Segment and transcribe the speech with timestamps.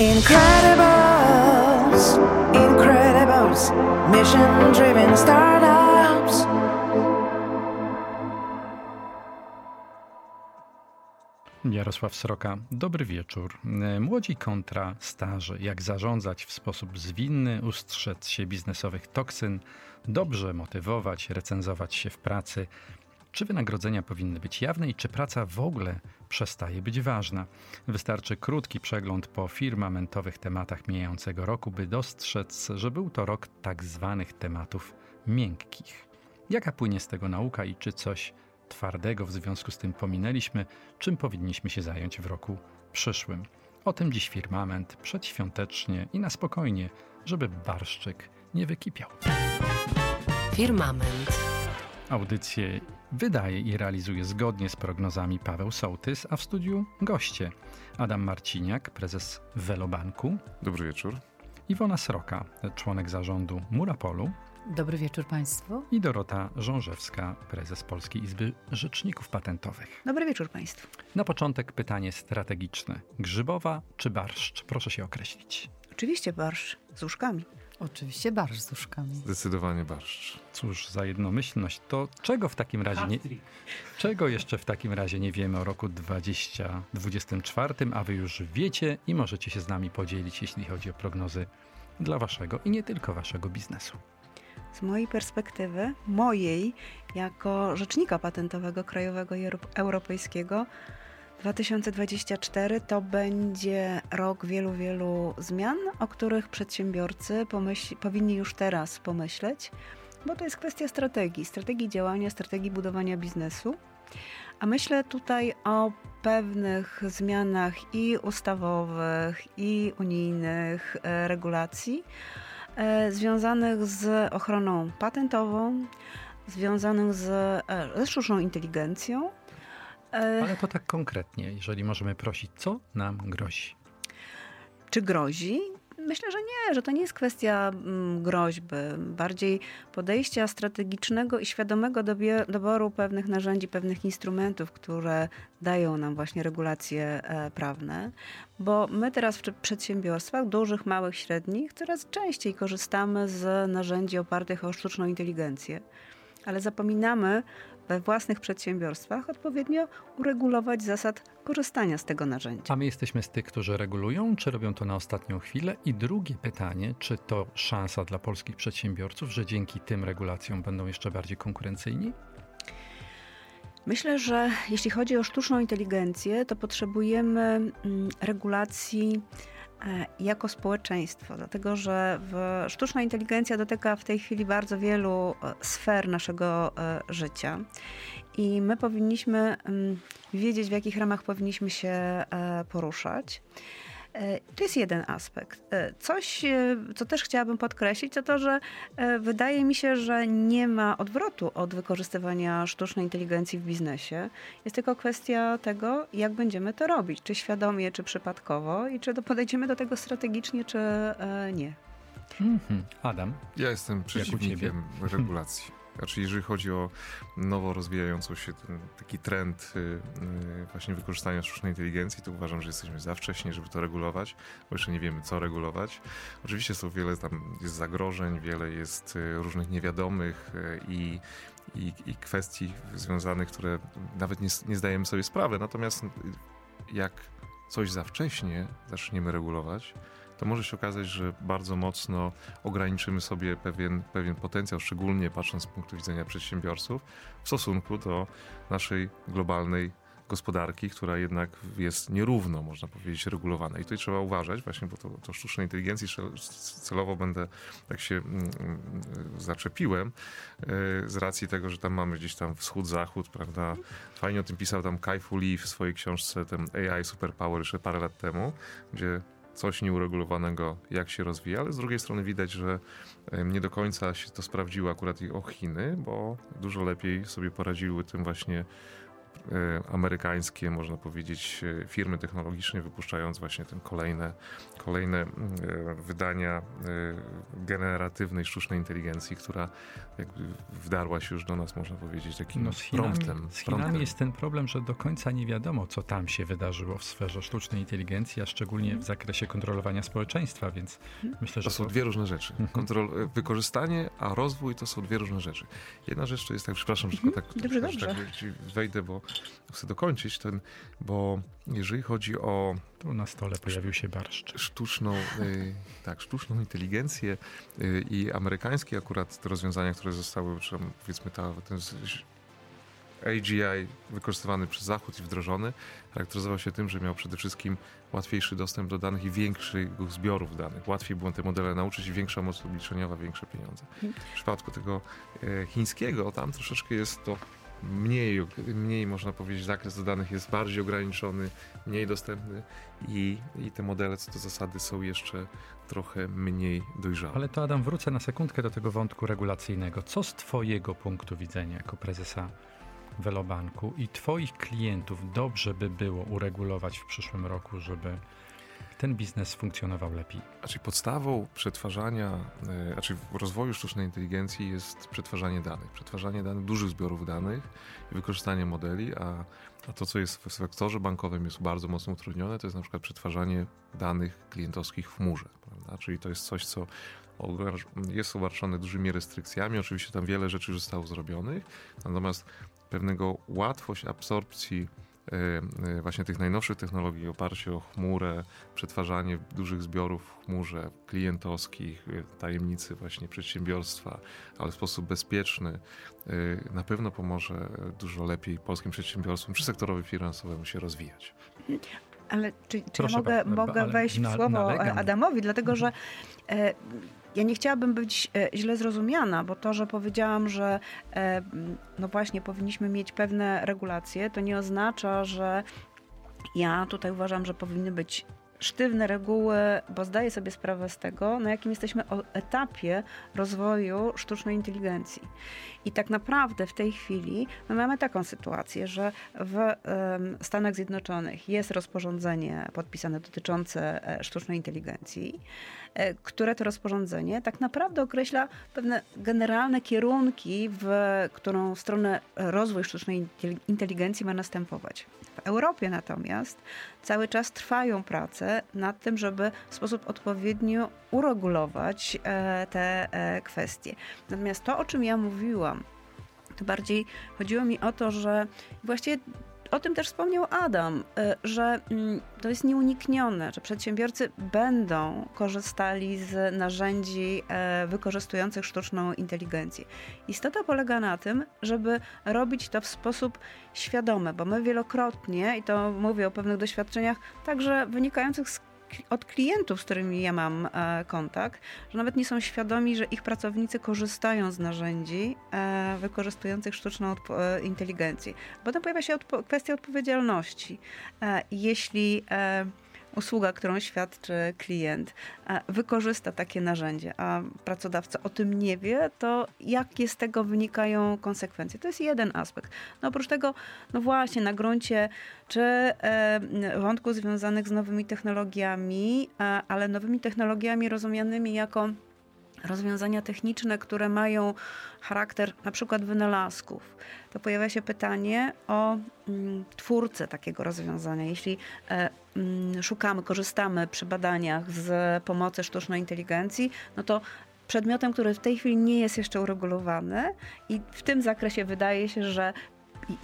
[0.00, 0.58] Incredibles,
[2.54, 3.72] Incredibles,
[4.10, 6.46] mission driven startups.
[11.64, 13.58] Jarosław Sroka, dobry wieczór.
[14.00, 15.58] Młodzi kontra starzy.
[15.60, 19.60] Jak zarządzać w sposób zwinny, ustrzec się biznesowych toksyn,
[20.08, 22.66] dobrze motywować, recenzować się w pracy.
[23.32, 27.46] Czy wynagrodzenia powinny być jawne i czy praca w ogóle przestaje być ważna?
[27.88, 33.84] Wystarczy krótki przegląd po firmamentowych tematach mijającego roku, by dostrzec, że był to rok tak
[33.84, 34.94] zwanych tematów
[35.26, 36.06] miękkich.
[36.50, 38.34] Jaka płynie z tego nauka i czy coś
[38.68, 40.66] twardego w związku z tym pominęliśmy,
[40.98, 42.58] czym powinniśmy się zająć w roku
[42.92, 43.42] przyszłym?
[43.84, 46.90] O tym dziś firmament, przedświątecznie i na spokojnie,
[47.24, 49.10] żeby barszczyk nie wykipiał.
[50.54, 51.40] Firmament.
[52.08, 52.80] Audycję
[53.12, 57.50] wydaje i realizuje zgodnie z prognozami Paweł Sołtys, a w studiu goście
[57.98, 61.16] Adam Marciniak, prezes Velobanku, Dobry wieczór.
[61.68, 62.44] Iwona Sroka,
[62.74, 64.30] członek zarządu Murapolu
[64.76, 65.82] Dobry wieczór Państwu.
[65.90, 70.02] i Dorota Żążewska, prezes Polskiej Izby Rzeczników Patentowych.
[70.06, 70.88] Dobry wieczór Państwu.
[71.14, 73.00] Na początek pytanie strategiczne.
[73.18, 74.64] Grzybowa czy barszcz?
[74.64, 75.70] Proszę się określić.
[75.92, 77.44] Oczywiście barsz z łóżkami.
[77.80, 79.14] Oczywiście barsz z uszkami.
[79.14, 80.40] Zdecydowanie barszcz.
[80.52, 81.80] Cóż za jednomyślność.
[81.88, 83.18] To czego w takim razie nie,
[83.98, 89.14] czego jeszcze w takim razie nie wiemy o roku 2024, a wy już wiecie i
[89.14, 91.46] możecie się z nami podzielić, jeśli chodzi o prognozy
[92.00, 93.98] dla waszego i nie tylko waszego biznesu.
[94.72, 96.74] Z mojej perspektywy, mojej,
[97.14, 100.66] jako rzecznika patentowego krajowego i euro- europejskiego,
[101.40, 107.46] 2024 to będzie rok wielu, wielu zmian, o których przedsiębiorcy
[108.00, 109.70] powinni już teraz pomyśleć,
[110.26, 113.74] bo to jest kwestia strategii, strategii działania, strategii budowania biznesu.
[114.60, 122.04] A myślę tutaj o pewnych zmianach i ustawowych, i unijnych e, regulacji
[122.76, 125.86] e, związanych z ochroną patentową,
[126.46, 127.28] związanych z,
[127.98, 129.30] e, sztuczną inteligencją.
[130.12, 133.74] E, Ale to tak konkretnie, jeżeli możemy prosić, co nam grozi?
[134.90, 135.60] Czy grozi?
[136.06, 139.60] Myślę, że nie, że to nie jest kwestia mm, groźby, bardziej
[139.92, 142.02] podejścia strategicznego i świadomego
[142.48, 145.28] doboru pewnych narzędzi, pewnych instrumentów, które
[145.62, 148.10] dają nam właśnie regulacje e, prawne,
[148.58, 154.72] bo my teraz w przedsiębiorstwach, dużych, małych, średnich, coraz częściej korzystamy z narzędzi opartych o
[154.72, 155.80] sztuczną inteligencję,
[156.44, 157.42] ale zapominamy
[157.90, 162.74] we własnych przedsiębiorstwach odpowiednio uregulować zasad korzystania z tego narzędzia.
[162.74, 165.76] A my jesteśmy z tych, którzy regulują, czy robią to na ostatnią chwilę?
[165.84, 171.10] I drugie pytanie, czy to szansa dla polskich przedsiębiorców, że dzięki tym regulacjom będą jeszcze
[171.10, 172.12] bardziej konkurencyjni?
[173.86, 179.22] Myślę, że jeśli chodzi o sztuczną inteligencję, to potrzebujemy mm, regulacji
[180.20, 182.20] jako społeczeństwo, dlatego że
[182.68, 187.58] sztuczna inteligencja dotyka w tej chwili bardzo wielu e, sfer naszego e, życia
[188.36, 190.00] i my powinniśmy mm,
[190.34, 192.24] wiedzieć, w jakich ramach powinniśmy się e,
[192.68, 193.42] poruszać.
[194.14, 195.60] E, To jest jeden aspekt.
[195.72, 198.60] E, Coś, e, co też chciałabym podkreślić, to to, że
[199.20, 204.30] wydaje mi się, że nie ma odwrotu od wykorzystywania sztucznej inteligencji w biznesie.
[204.64, 207.22] Jest tylko kwestia tego, jak będziemy to robić.
[207.22, 210.78] Czy świadomie, czy przypadkowo i czy do- podejdziemy do tego strategicznie, czy
[211.52, 211.72] nie.
[212.40, 212.84] Mhm.
[213.02, 214.82] Adam, Ja jestem przeciwnikiem
[215.12, 215.79] regulacji.
[216.00, 216.90] Znaczy, jeżeli chodzi o
[217.36, 222.68] nowo rozwijający się ten taki trend y, y, właśnie wykorzystania sztucznej inteligencji, to uważam, że
[222.68, 224.36] jesteśmy za wcześnie, żeby to regulować,
[224.70, 226.00] bo jeszcze nie wiemy, co regulować.
[226.44, 230.50] Oczywiście są wiele tam jest zagrożeń, wiele jest y, różnych niewiadomych
[230.88, 231.20] i,
[231.74, 233.78] i, i kwestii związanych, które
[234.18, 235.58] nawet nie, nie zdajemy sobie sprawy.
[235.58, 236.04] Natomiast
[236.92, 237.12] jak
[237.68, 239.94] coś za wcześnie zaczniemy regulować,
[240.40, 242.32] to może się okazać, że bardzo mocno
[242.64, 247.02] ograniczymy sobie pewien, pewien potencjał, szczególnie patrząc z punktu widzenia przedsiębiorców,
[247.42, 248.26] w stosunku do
[248.70, 249.92] naszej globalnej
[250.28, 253.78] gospodarki, która jednak jest nierówno, można powiedzieć, regulowana.
[253.78, 257.48] I tutaj trzeba uważać, właśnie, bo to, to sztucznej inteligencji cel- celowo będę,
[257.88, 258.80] tak się mm, mm,
[259.36, 260.12] zaczepiłem,
[260.62, 260.66] e,
[261.06, 263.76] z racji tego, że tam mamy gdzieś tam wschód, zachód, prawda?
[264.14, 267.98] Fajnie o tym pisał tam Kai-Fu Lee w swojej książce, ten AI Superpower jeszcze parę
[267.98, 268.52] lat temu,
[268.92, 269.20] gdzie
[269.60, 272.78] coś nieuregulowanego, jak się rozwija, ale z drugiej strony widać, że
[273.44, 278.04] nie do końca się to sprawdziło akurat i o Chiny, bo dużo lepiej sobie poradziły
[278.04, 278.64] tym właśnie
[279.92, 284.32] amerykańskie, można powiedzieć, firmy technologiczne, wypuszczając właśnie ten kolejne,
[284.78, 285.26] kolejne
[286.06, 286.62] wydania
[287.54, 289.68] generatywnej sztucznej inteligencji, która
[290.18, 293.48] jakby wdarła się już do nas, można powiedzieć, takim no z Chinami, promptem.
[293.50, 294.00] Z Chinami promptem.
[294.00, 297.80] jest ten problem, że do końca nie wiadomo, co tam się wydarzyło w sferze sztucznej
[297.80, 300.98] inteligencji, a szczególnie w zakresie kontrolowania społeczeństwa, więc
[301.40, 301.70] myślę, że...
[301.70, 302.54] To są dwie różne rzeczy.
[302.72, 305.66] Kontrol, wykorzystanie, a rozwój to są dwie różne rzeczy.
[306.06, 307.34] Jedna rzecz to jest tak, przepraszam, że mhm.
[307.34, 308.06] tak, dobrze, dobrze.
[308.06, 308.16] tak
[308.74, 309.19] wejdę, bo
[309.72, 310.60] chcę dokończyć ten,
[311.00, 312.74] bo jeżeli chodzi o...
[312.98, 314.60] Tu na stole pojawił się barszcz.
[314.60, 315.74] Sztuczną, y,
[316.04, 317.38] tak, sztuczną inteligencję
[317.80, 321.78] y, i amerykańskie akurat te rozwiązania, które zostały, czy powiedzmy ta, ten
[323.26, 325.72] AGI wykorzystywany przez Zachód i wdrożony
[326.14, 327.76] charakteryzował się tym, że miał przede wszystkim
[328.12, 330.88] łatwiejszy dostęp do danych i większych zbiorów danych.
[330.88, 333.84] Łatwiej było te modele nauczyć i większa moc obliczeniowa, większe pieniądze.
[334.02, 335.00] W przypadku tego
[335.42, 337.36] e, chińskiego, tam troszeczkę jest to
[337.82, 341.50] mniej, mniej można powiedzieć, zakres danych jest bardziej ograniczony,
[341.86, 342.62] mniej dostępny
[343.08, 345.46] i, i te modele co do zasady są jeszcze
[345.88, 347.34] trochę mniej dojrzałe.
[347.34, 350.02] Ale to Adam, wrócę na sekundkę do tego wątku regulacyjnego.
[350.02, 352.50] Co z Twojego punktu widzenia jako prezesa
[353.18, 358.16] Velobanku i Twoich klientów dobrze by było uregulować w przyszłym roku, żeby
[359.00, 360.40] ten biznes funkcjonował lepiej?
[360.58, 362.38] Znaczy podstawą przetwarzania,
[362.92, 365.90] znaczy rozwoju sztucznej inteligencji jest przetwarzanie danych.
[365.90, 367.68] Przetwarzanie danych, dużych zbiorów danych
[368.12, 369.44] i wykorzystanie modeli, a,
[369.88, 373.02] a to, co jest w sektorze bankowym jest bardzo mocno utrudnione, to jest na przykład
[373.02, 375.48] przetwarzanie danych klientowskich w chmurze.
[375.62, 375.98] Prawda?
[375.98, 376.86] Czyli to jest coś, co
[378.08, 379.78] jest obarczone dużymi restrykcjami.
[379.78, 381.64] Oczywiście tam wiele rzeczy już zostało zrobionych,
[382.04, 382.44] natomiast
[382.90, 384.88] pewnego łatwość absorpcji
[386.02, 388.42] właśnie tych najnowszych technologii, oparcie o chmurę,
[388.74, 394.20] przetwarzanie dużych zbiorów w chmurze klientowskich, e, tajemnicy właśnie przedsiębiorstwa,
[394.58, 395.78] ale w sposób bezpieczny,
[396.74, 397.68] na pewno pomoże
[397.98, 401.34] dużo lepiej polskim przedsiębiorstwom czy sektorowi finansowemu się rozwijać.
[402.28, 404.98] Ale czy, czy ja mogę, mogę wejść w słowo nalegam.
[404.98, 405.92] Adamowi, dlatego że
[406.48, 406.74] e,
[407.36, 410.80] ja nie chciałabym być e, źle zrozumiana, bo to, że powiedziałam, że
[411.12, 411.42] e,
[411.98, 415.62] no właśnie powinniśmy mieć pewne regulacje, to nie oznacza, że
[416.54, 418.26] ja tutaj uważam, że powinny być
[418.60, 419.56] sztywne reguły,
[419.88, 423.02] bo zdaję sobie sprawę z tego, na jakim jesteśmy etapie
[423.34, 425.22] rozwoju sztucznej inteligencji.
[425.84, 429.56] I tak naprawdę w tej chwili my mamy taką sytuację, że w
[430.42, 435.40] Stanach Zjednoczonych jest rozporządzenie podpisane dotyczące e, sztucznej inteligencji,
[435.94, 440.88] e, które to rozporządzenie tak naprawdę określa pewne generalne kierunki, w
[441.32, 443.26] którą stronę rozwój sztucznej
[443.68, 445.06] inteligencji ma następować.
[445.36, 446.58] W Europie natomiast
[447.02, 453.08] cały czas trwają prace nad tym, żeby w sposób odpowiednio uregulować e, te
[453.44, 453.94] kwestie.
[454.30, 455.84] Natomiast to, o czym ja mówiłam,
[456.56, 457.06] to bardziej
[457.38, 458.46] chodziło mi o to, że
[458.84, 459.18] właściwie
[459.70, 466.18] o tym też wspomniał Adam, y, że mm, to jest nieuniknione, że przedsiębiorcy będą korzystali
[466.18, 469.84] z narzędzi e, wykorzystujących sztuczną inteligencję.
[470.28, 473.38] Istota polega na tym, żeby robić to w sposób
[473.74, 478.60] świadomy, bo my wielokrotnie, i to mówię o pewnych doświadczeniach, także wynikających z
[479.10, 481.60] od klientów, z którymi ja mam e, kontakt,
[481.90, 487.60] że nawet nie są świadomi, że ich pracownicy korzystają z narzędzi e, wykorzystujących sztuczną e,
[487.60, 488.34] inteligencję.
[488.64, 490.78] Potem pojawia się kwestia odpowiedzialności.
[491.50, 492.24] Jeśli
[493.16, 495.14] usługa, którą świadczy klient,
[495.68, 501.80] wykorzysta takie narzędzie, a pracodawca o tym nie wie, to jakie z tego wynikają konsekwencje?
[501.80, 502.70] To jest jeden aspekt.
[503.02, 503.54] No oprócz tego,
[503.92, 505.08] no właśnie, na gruncie
[505.48, 506.40] czy e,
[506.78, 509.30] wątków związanych z nowymi technologiami,
[509.68, 511.88] ale nowymi technologiami rozumianymi jako
[512.64, 514.54] rozwiązania techniczne, które mają
[515.00, 516.96] charakter na przykład wynalazków,
[517.32, 518.96] to pojawia się pytanie o
[519.28, 521.24] mm, twórcę takiego rozwiązania.
[521.24, 521.58] Jeśli
[521.90, 527.20] e, mm, szukamy, korzystamy przy badaniach z pomocy sztucznej inteligencji, no to
[527.66, 530.34] przedmiotem, który w tej chwili nie jest jeszcze uregulowany
[530.68, 532.52] i w tym zakresie wydaje się, że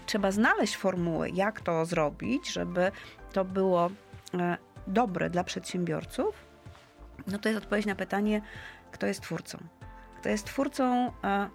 [0.07, 2.93] trzeba znaleźć formuły, jak to zrobić, żeby
[3.33, 3.91] to było
[4.35, 6.47] e, dobre dla przedsiębiorców,
[7.27, 8.43] no to jest odpowiedź na pytanie,
[8.97, 9.59] kto jest twórcą.
[10.21, 11.49] Kto jest twórcą e,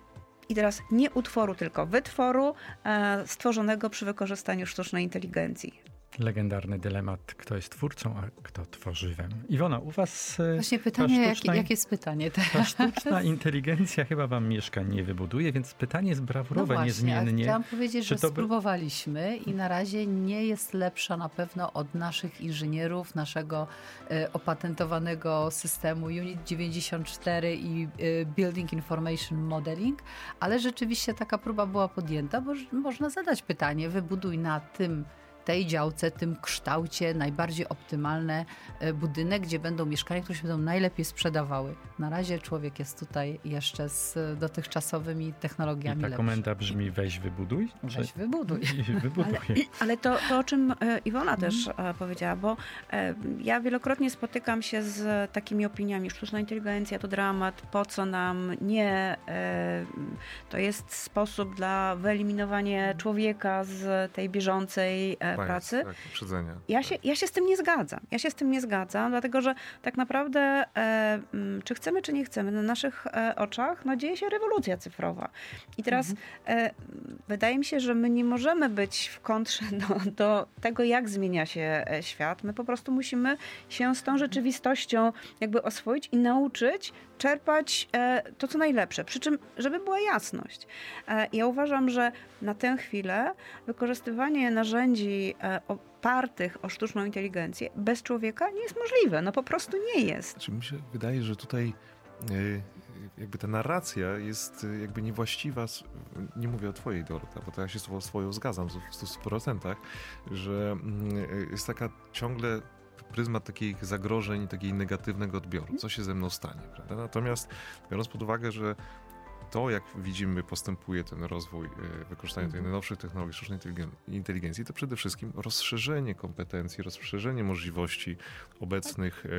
[0.50, 2.54] i teraz nie utworu, tylko wytworu
[2.86, 5.81] e, stworzonego przy wykorzystaniu sztucznej inteligencji.
[6.20, 9.30] Legendarny dylemat, kto jest twórcą, a kto tworzywem.
[9.50, 10.40] Iwona, u was...
[10.40, 12.68] e, Właśnie ta pytanie, sztuczna, jakie, jakie jest pytanie Ta teraz?
[12.68, 17.44] sztuczna inteligencja chyba wam mieszkań nie wybuduje, więc pytanie jest brawurowe, no właśnie, niezmiennie.
[17.44, 21.96] Chciałam powiedzieć, Czy że by- spróbowaliśmy i na razie nie jest lepsza na pewno od
[21.96, 23.68] naszych inżynierów, naszego
[24.12, 30.00] e, opatentowanego systemu Unit 94 i e, Building Information Modeling,
[30.40, 35.06] ale rzeczywiście taka próba była podjęta, bo można zadać pytanie, wybuduj na tym
[35.46, 38.46] tej działce, tym kształcie najbardziej optymalne
[38.80, 41.76] e, budynek, gdzie będą mieszkania, które się będą najlepiej sprzedawały.
[42.00, 46.18] Na razie człowiek jest tutaj jeszcze z dotychczasowymi I technologiami ta lepszy.
[46.18, 47.72] komenda brzmi weź wybuduj?
[47.84, 48.62] Weź wybuduj.
[48.90, 49.68] I wybuduj.
[49.80, 52.58] Ale to, to o czym e, Iwona też e, powiedziała, bo
[53.40, 59.18] ja wielokrotnie spotykam się z takimi opiniami, sztuczna inteligencja to dramat, po co nam, nie,
[60.50, 65.84] to jest sposób dla wyeliminowania człowieka z tej bieżącej Bias, pracy.
[65.86, 66.56] Tak, uprzedzenia.
[66.68, 68.00] Ja się, ja się z tym nie zgadzam.
[68.12, 72.14] Ja się z tym nie zgadzam, dlatego że tak naprawdę, e, mm, czy chcemy, czy
[72.14, 75.30] nie chcemy, na naszych e, oczach no, dzieje się rewolucja cyfrowa.
[75.78, 76.14] I teraz
[76.48, 76.72] e,
[77.28, 81.46] wydaje mi się, że my nie możemy być w kontrze do, do tego, jak zmienia
[81.46, 82.44] się świat.
[82.44, 83.38] My po prostu musimy
[83.70, 87.90] się z tą rzeczywistością jakby oswoić i nauczyć czerpać
[88.38, 89.04] to, co najlepsze.
[89.04, 90.68] Przy czym, żeby była jasność.
[91.34, 92.12] Ja uważam, że
[92.42, 93.34] na tę chwilę
[93.68, 99.22] wykorzystywanie narzędzi e, opartych o sztuczną inteligencję bez człowieka nie jest możliwe.
[99.22, 100.32] No po prostu nie jest.
[100.32, 101.74] Znaczy mi się wydaje, że tutaj
[102.32, 102.62] y,
[103.18, 105.66] jakby ta narracja jest y, jakby niewłaściwa,
[106.36, 109.76] nie mówię o twojej Dorota, bo to ja się z swoją zgadzam w 100%,
[110.32, 112.62] że mm, jest taka ciągle
[113.12, 116.96] pryzmat takich zagrożeń, takiego negatywnego odbioru, co się ze mną stanie, prawda?
[116.96, 117.50] Natomiast
[117.92, 118.76] biorąc pod uwagę, że
[119.52, 124.74] to, jak widzimy, postępuje ten rozwój y, wykorzystania tych najnowszych technologii sztucznej inteligen- inteligencji, to
[124.74, 128.18] przede wszystkim rozszerzenie kompetencji, rozszerzenie możliwości
[128.60, 129.30] obecnych, y,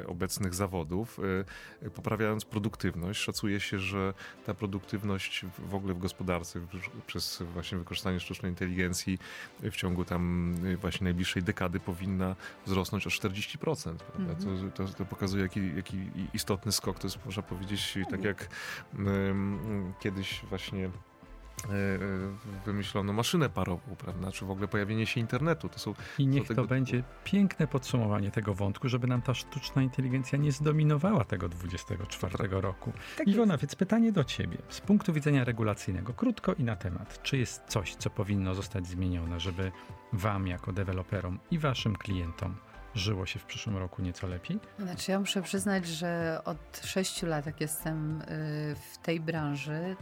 [0.00, 1.18] y, obecnych zawodów,
[1.82, 3.20] y, poprawiając produktywność.
[3.20, 4.14] Szacuje się, że
[4.46, 6.60] ta produktywność w- ogóle w gospodarce
[7.06, 9.18] przez właśnie wykorzystanie sztucznej inteligencji
[9.62, 12.36] w ciągu tam y, właśnie najbliższej dekady powinna
[12.66, 14.02] wzrosnąć o 40%.
[14.12, 14.34] Prawda?
[14.34, 15.96] To, to, to pokazuje, jaki, jaki
[16.34, 16.98] istotny skok.
[16.98, 18.48] To jest, można powiedzieć, tak jak
[18.98, 19.35] em,
[20.00, 20.90] kiedyś właśnie e,
[22.66, 24.32] wymyślono maszynę parową, prawda?
[24.32, 25.68] Czy w ogóle pojawienie się internetu.
[25.68, 29.82] To są I niech to tego będzie piękne podsumowanie tego wątku, żeby nam ta sztuczna
[29.82, 32.92] inteligencja nie zdominowała tego 24 roku.
[33.16, 34.58] Tak Iwona, więc pytanie do ciebie.
[34.68, 37.22] Z punktu widzenia regulacyjnego, krótko i na temat.
[37.22, 39.72] Czy jest coś, co powinno zostać zmienione, żeby
[40.12, 42.56] wam jako deweloperom i waszym klientom
[42.96, 44.58] żyło się w przyszłym roku nieco lepiej?
[44.78, 48.24] Znaczy, ja muszę przyznać, że od sześciu lat, jak jestem y,
[48.92, 49.96] w tej branży,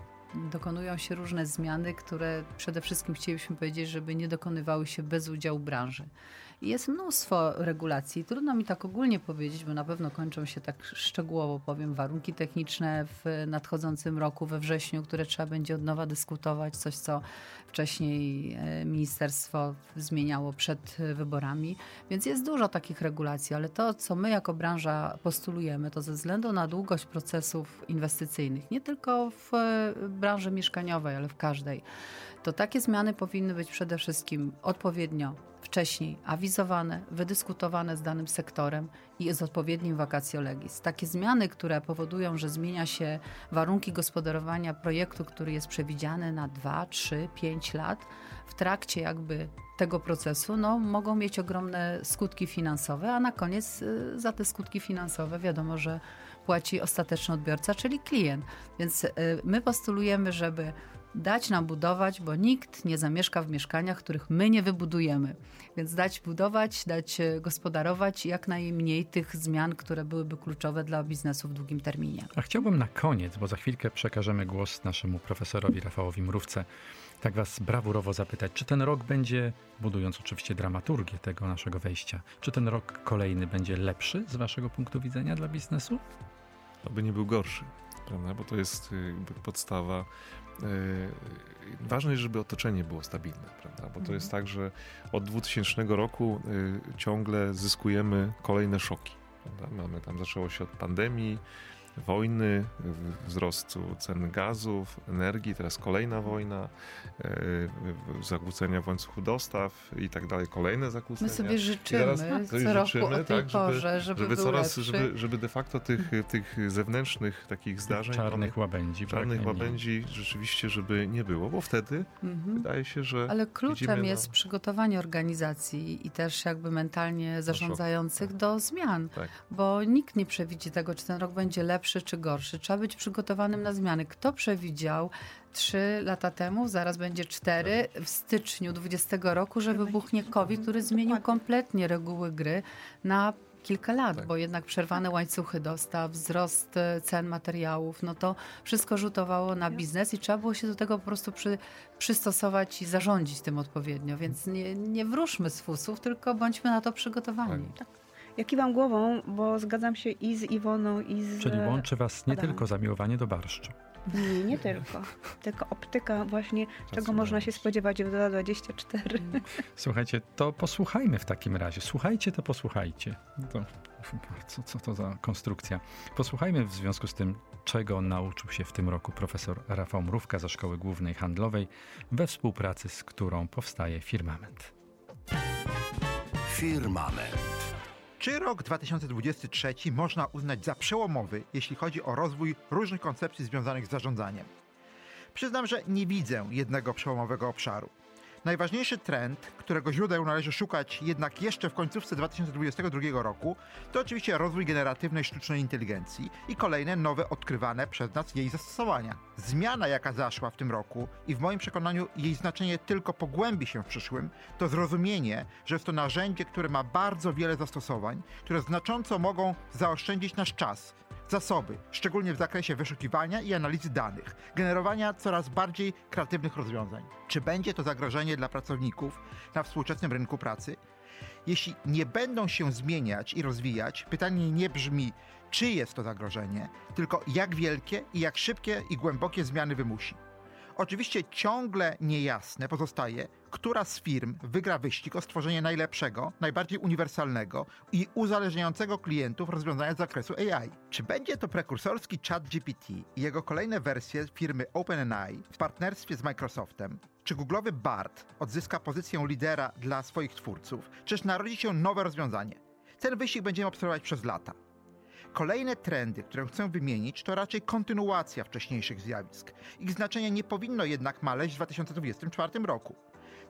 [0.53, 5.59] dokonują się różne zmiany, które przede wszystkim chcielibyśmy powiedzieć, żeby nie dokonywały się bez udziału
[5.59, 6.05] branży.
[6.63, 8.25] Jest mnóstwo regulacji.
[8.25, 13.05] Trudno mi tak ogólnie powiedzieć, bo na pewno kończą się tak szczegółowo, powiem, warunki techniczne
[13.07, 17.21] w nadchodzącym roku, we wrześniu, które trzeba będzie od nowa dyskutować, coś co
[17.67, 21.77] wcześniej e, ministerstwo zmieniało przed wyborami.
[22.11, 26.53] Więc jest dużo takich regulacji, ale to, co my jako branża postulujemy, to ze względu
[26.53, 31.83] na długość procesów inwestycyjnych, nie tylko w e, branży mieszkaniowej, ale w każdej,
[32.43, 35.35] to takie zmiany powinny być przede wszystkim odpowiednio
[35.75, 38.89] wcześniej awizowane, wydyskutowane z danym sektorem
[39.19, 40.81] i z odpowiednim vacatio legis.
[40.81, 43.19] Takie zmiany, które powodują, że zmienia się
[43.53, 48.07] warunki gospodarowania projektu, który jest przewidziany na 2, 3, 5 lat,
[48.47, 54.21] w trakcie jakby tego procesu, no, mogą mieć ogromne skutki finansowe, a na koniec y,
[54.21, 56.01] za te skutki finansowe wiadomo, że
[56.47, 58.45] płaci ostateczny odbiorca, czyli klient.
[58.79, 59.11] Więc y,
[59.45, 60.73] my postulujemy, żeby
[61.15, 65.37] dać nam budować, bo nikt nie zamieszka w mieszkaniach, których my nie wybudujemy.
[65.77, 71.49] Więc dać budować, dać e, gospodarować jak najmniej tych zmian, które byłyby kluczowe dla biznesu
[71.49, 72.25] w długim terminie.
[72.37, 76.65] A chciałbym na koniec, bo za chwilkę przekażemy głos naszemu profesorowi Rafałowi Mrówce,
[77.21, 82.53] tak was brawurowo zapytać, czy ten rok będzie, budując oczywiście dramaturgię tego naszego wejścia, czy
[82.53, 85.99] ten rok kolejny będzie lepszy z waszego punktu widzenia dla biznesu?
[86.87, 87.65] aby nie był gorszy,
[88.07, 88.35] prawda?
[88.35, 90.05] Bo to jest jakby podstawa.
[90.63, 91.09] Y,
[91.81, 93.89] Ważne jest, żeby otoczenie było stabilne, prawda?
[93.95, 94.71] Bo to jest tak, że
[95.13, 99.13] od 2000 roku y, ciągle zyskujemy kolejne szoki.
[99.43, 99.83] Prawda?
[99.83, 101.39] Mamy tam, zaczęło się od pandemii,
[101.97, 102.65] wojny,
[103.27, 106.69] wzrostu cen gazów, energii, teraz kolejna wojna,
[108.23, 111.31] zakłócenia w łańcuchu dostaw i tak dalej, kolejne zakłócenia.
[111.31, 112.25] My sobie życzymy teraz,
[112.63, 115.81] co roku życzymy, o tej tak, porze, żeby, żeby, żeby coraz, żeby, żeby de facto
[115.81, 122.05] tych, tych zewnętrznych takich zdarzeń, czarnych łabędzi, czarnych łabędzi rzeczywiście, żeby nie było, bo wtedy
[122.25, 122.57] mhm.
[122.57, 129.09] wydaje się, że Ale kluczem jest przygotowanie organizacji i też jakby mentalnie zarządzających do zmian,
[129.09, 129.29] tak.
[129.51, 132.59] bo nikt nie przewidzi tego, czy ten rok będzie lepszy, czy gorszy.
[132.59, 134.05] Trzeba być przygotowanym na zmiany.
[134.05, 135.11] Kto przewidział
[135.53, 141.21] trzy lata temu, zaraz będzie cztery, w styczniu 20 roku, że wybuchnie COVID, który zmienił
[141.21, 142.63] kompletnie reguły gry
[143.05, 143.33] na
[143.65, 144.27] kilka lat, tak.
[144.27, 150.15] bo jednak przerwane łańcuchy dostaw, wzrost e, cen materiałów, no to wszystko rzutowało na biznes
[150.15, 151.59] i trzeba było się do tego po prostu przy,
[151.99, 154.17] przystosować i zarządzić tym odpowiednio.
[154.19, 157.69] Więc nie, nie wróżmy z fusów, tylko bądźmy na to przygotowani.
[157.79, 158.04] Tak.
[158.37, 161.43] Ja kiwam głową, bo zgadzam się i z Iwoną, i z.
[161.43, 162.51] Czyli łączy was nie Adamem.
[162.51, 163.73] tylko zamiłowanie do barszczu.
[164.15, 165.03] Nie, nie tylko.
[165.43, 169.19] Tylko optyka właśnie, czego można się spodziewać w 2024.
[169.77, 171.81] Słuchajcie, to posłuchajmy w takim razie.
[171.81, 173.15] Słuchajcie, to posłuchajcie.
[173.53, 173.65] To,
[174.47, 175.81] co, co to za konstrukcja?
[176.17, 180.49] Posłuchajmy w związku z tym, czego nauczył się w tym roku profesor Rafał Mrówka ze
[180.49, 181.69] Szkoły Głównej Handlowej,
[182.13, 184.73] we współpracy z którą powstaje Firmament.
[186.49, 187.64] Firmament.
[188.25, 193.91] Czy rok 2023 można uznać za przełomowy, jeśli chodzi o rozwój różnych koncepcji związanych z
[193.91, 194.47] zarządzaniem?
[195.35, 197.89] Przyznam, że nie widzę jednego przełomowego obszaru.
[198.45, 203.57] Najważniejszy trend, którego źródeł należy szukać jednak jeszcze w końcówce 2022 roku,
[203.93, 209.17] to oczywiście rozwój generatywnej sztucznej inteligencji i kolejne nowe odkrywane przez nas jej zastosowania.
[209.37, 213.83] Zmiana, jaka zaszła w tym roku i w moim przekonaniu jej znaczenie tylko pogłębi się
[213.83, 219.19] w przyszłym, to zrozumienie, że jest to narzędzie, które ma bardzo wiele zastosowań, które znacząco
[219.19, 220.95] mogą zaoszczędzić nasz czas,
[221.29, 227.05] zasoby, szczególnie w zakresie wyszukiwania i analizy danych, generowania coraz bardziej kreatywnych rozwiązań.
[227.29, 229.21] Czy będzie to zagrożenie dla pracowników
[229.55, 230.77] na współczesnym rynku pracy?
[231.47, 235.13] Jeśli nie będą się zmieniać i rozwijać, pytanie nie brzmi,
[235.51, 240.15] czy jest to zagrożenie, tylko jak wielkie i jak szybkie i głębokie zmiany wymusi.
[240.77, 248.07] Oczywiście ciągle niejasne pozostaje, która z firm wygra wyścig o stworzenie najlepszego, najbardziej uniwersalnego i
[248.15, 250.71] uzależniającego klientów rozwiązania z zakresu AI.
[250.91, 256.23] Czy będzie to prekursorski chat GPT i jego kolejne wersje firmy OpenAI w partnerstwie z
[256.23, 256.99] Microsoftem?
[257.25, 260.91] Czy googlowy BART odzyska pozycję lidera dla swoich twórców?
[261.05, 262.61] Czyż narodzi się nowe rozwiązanie?
[263.01, 264.53] Ten wyścig będziemy obserwować przez lata.
[265.35, 269.53] Kolejne trendy, które chcę wymienić, to raczej kontynuacja wcześniejszych zjawisk.
[269.81, 272.95] Ich znaczenie nie powinno jednak maleć w 2024 roku.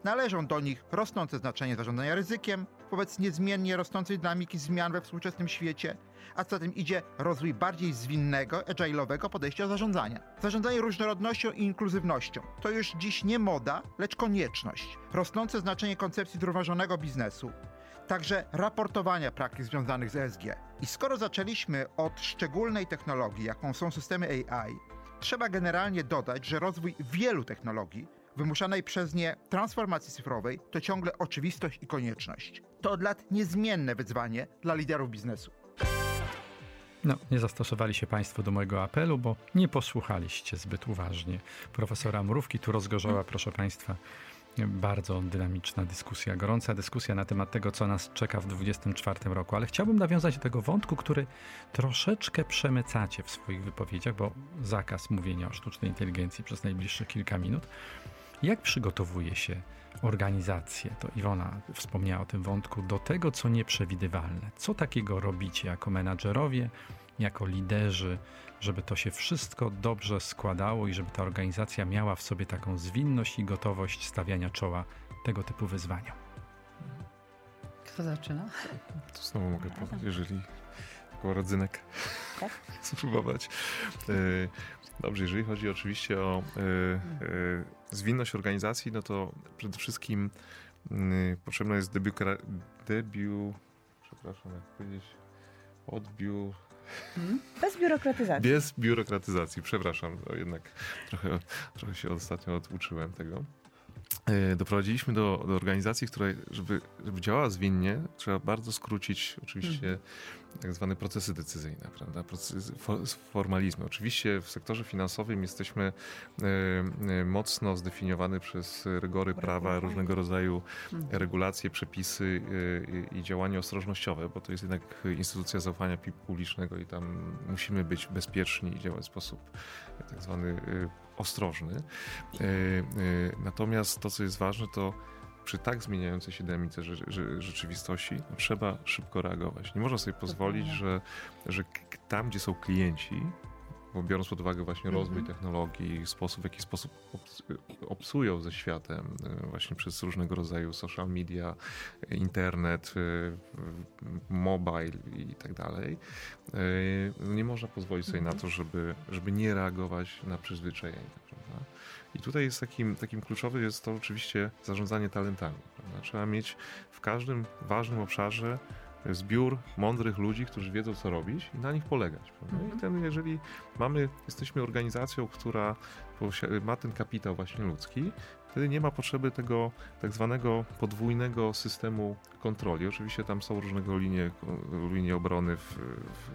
[0.05, 5.97] Należą do nich rosnące znaczenie zarządzania ryzykiem wobec niezmiennie rosnącej dynamiki zmian we współczesnym świecie,
[6.37, 10.21] a co za tym idzie rozwój bardziej zwinnego, agile'owego podejścia zarządzania.
[10.43, 14.99] Zarządzanie różnorodnością i inkluzywnością to już dziś nie moda, lecz konieczność.
[15.13, 17.51] Rosnące znaczenie koncepcji zrównoważonego biznesu,
[18.07, 20.43] także raportowania praktyk związanych z ESG.
[20.81, 24.75] I skoro zaczęliśmy od szczególnej technologii, jaką są systemy AI,
[25.21, 31.79] trzeba generalnie dodać, że rozwój wielu technologii wymuszanej przez nie transformacji cyfrowej to ciągle oczywistość
[31.83, 32.63] i konieczność.
[32.81, 35.51] To od lat niezmienne wyzwanie dla liderów biznesu.
[37.05, 41.41] No, nie zastosowali się Państwo do mojego apelu, bo nie posłuchaliście zbyt uważnie
[41.73, 42.59] profesora Mrówki.
[42.59, 43.97] Tu rozgorzała, proszę Państwa,
[44.59, 49.57] bardzo dynamiczna dyskusja, gorąca dyskusja na temat tego, co nas czeka w 2024 roku.
[49.57, 51.27] Ale chciałbym nawiązać do tego wątku, który
[51.73, 54.31] troszeczkę przemycacie w swoich wypowiedziach, bo
[54.63, 57.67] zakaz mówienia o sztucznej inteligencji przez najbliższe kilka minut.
[58.45, 59.61] Jak przygotowuje się
[60.03, 64.51] organizacje, to Iwona wspomniała o tym wątku, do tego, co nieprzewidywalne?
[64.57, 66.71] Co takiego robicie jako menadżerowie,
[67.19, 68.19] jako liderzy,
[68.61, 73.39] żeby to się wszystko dobrze składało i żeby ta organizacja miała w sobie taką zwinność
[73.39, 74.85] i gotowość stawiania czoła
[75.25, 76.17] tego typu wyzwaniom?
[77.85, 78.49] Kto zaczyna?
[79.13, 80.41] To znowu mogę powiedzieć, jeżeli
[81.11, 81.81] tylko rodzynek
[82.41, 82.51] tak?
[82.83, 83.49] spróbować.
[84.09, 84.13] E,
[85.01, 90.31] dobrze, jeżeli chodzi oczywiście o e, e, zwinność organizacji, no to przede wszystkim
[90.93, 92.13] y, potrzebna jest debiu,
[92.87, 93.55] debiu
[94.03, 95.05] przepraszam, jak powiedzieć,
[95.87, 96.55] odbiór.
[97.15, 97.41] Hmm?
[97.61, 98.51] Bez biurokratyzacji.
[98.51, 100.63] Bez biurokratyzacji, przepraszam, jednak
[101.09, 101.39] trochę,
[101.75, 103.45] trochę się ostatnio oduczyłem tego.
[104.27, 109.99] E, doprowadziliśmy do, do organizacji, której, żeby, żeby działała zwinnie, trzeba bardzo skrócić oczywiście
[110.61, 112.23] tak zwane procesy decyzyjne, prawda?
[112.23, 112.73] Procesy,
[113.33, 113.85] formalizmy.
[113.85, 115.93] Oczywiście w sektorze finansowym jesteśmy
[117.25, 120.63] mocno zdefiniowani przez rygory prawa, różnego rodzaju
[120.93, 121.21] mhm.
[121.21, 122.43] regulacje, przepisy
[123.13, 124.83] i działania ostrożnościowe, bo to jest jednak
[125.17, 129.41] instytucja zaufania publicznego i tam musimy być bezpieczni i działać w sposób
[130.11, 130.61] tak zwany
[131.17, 131.83] ostrożny.
[133.45, 134.95] Natomiast to, co jest ważne, to
[135.45, 136.83] przy tak zmieniającej się dynamice
[137.39, 139.75] rzeczywistości no, trzeba szybko reagować.
[139.75, 141.01] Nie można sobie pozwolić, że,
[141.47, 141.65] że
[142.09, 143.23] tam, gdzie są klienci,
[143.95, 144.95] bo biorąc pod uwagę właśnie mhm.
[144.95, 146.93] rozwój technologii, sposób, w jaki sposób
[147.89, 151.55] obsują ze światem, e, właśnie przez różnego rodzaju social media,
[152.11, 153.37] internet, e,
[154.29, 155.97] mobile i tak dalej,
[156.55, 156.59] e,
[157.21, 158.41] no, nie można pozwolić sobie na mhm.
[158.41, 161.24] to, żeby, żeby nie reagować na przyzwyczajenia.
[162.15, 165.57] I tutaj jest takim, takim kluczowy jest to oczywiście zarządzanie talentami.
[165.77, 166.01] Prawda?
[166.01, 166.57] Trzeba mieć
[166.91, 168.59] w każdym ważnym obszarze
[169.11, 172.33] zbiór mądrych ludzi, którzy wiedzą, co robić i na nich polegać.
[172.43, 172.81] I mhm.
[172.81, 173.39] ten, jeżeli
[173.79, 175.77] mamy, jesteśmy organizacją, która
[176.63, 178.13] ma ten kapitał właśnie ludzki,
[178.55, 179.71] wtedy nie ma potrzeby tego
[180.03, 182.87] tak zwanego podwójnego systemu kontroli.
[182.89, 184.31] Oczywiście tam są różnego linie,
[184.93, 185.79] linie obrony w,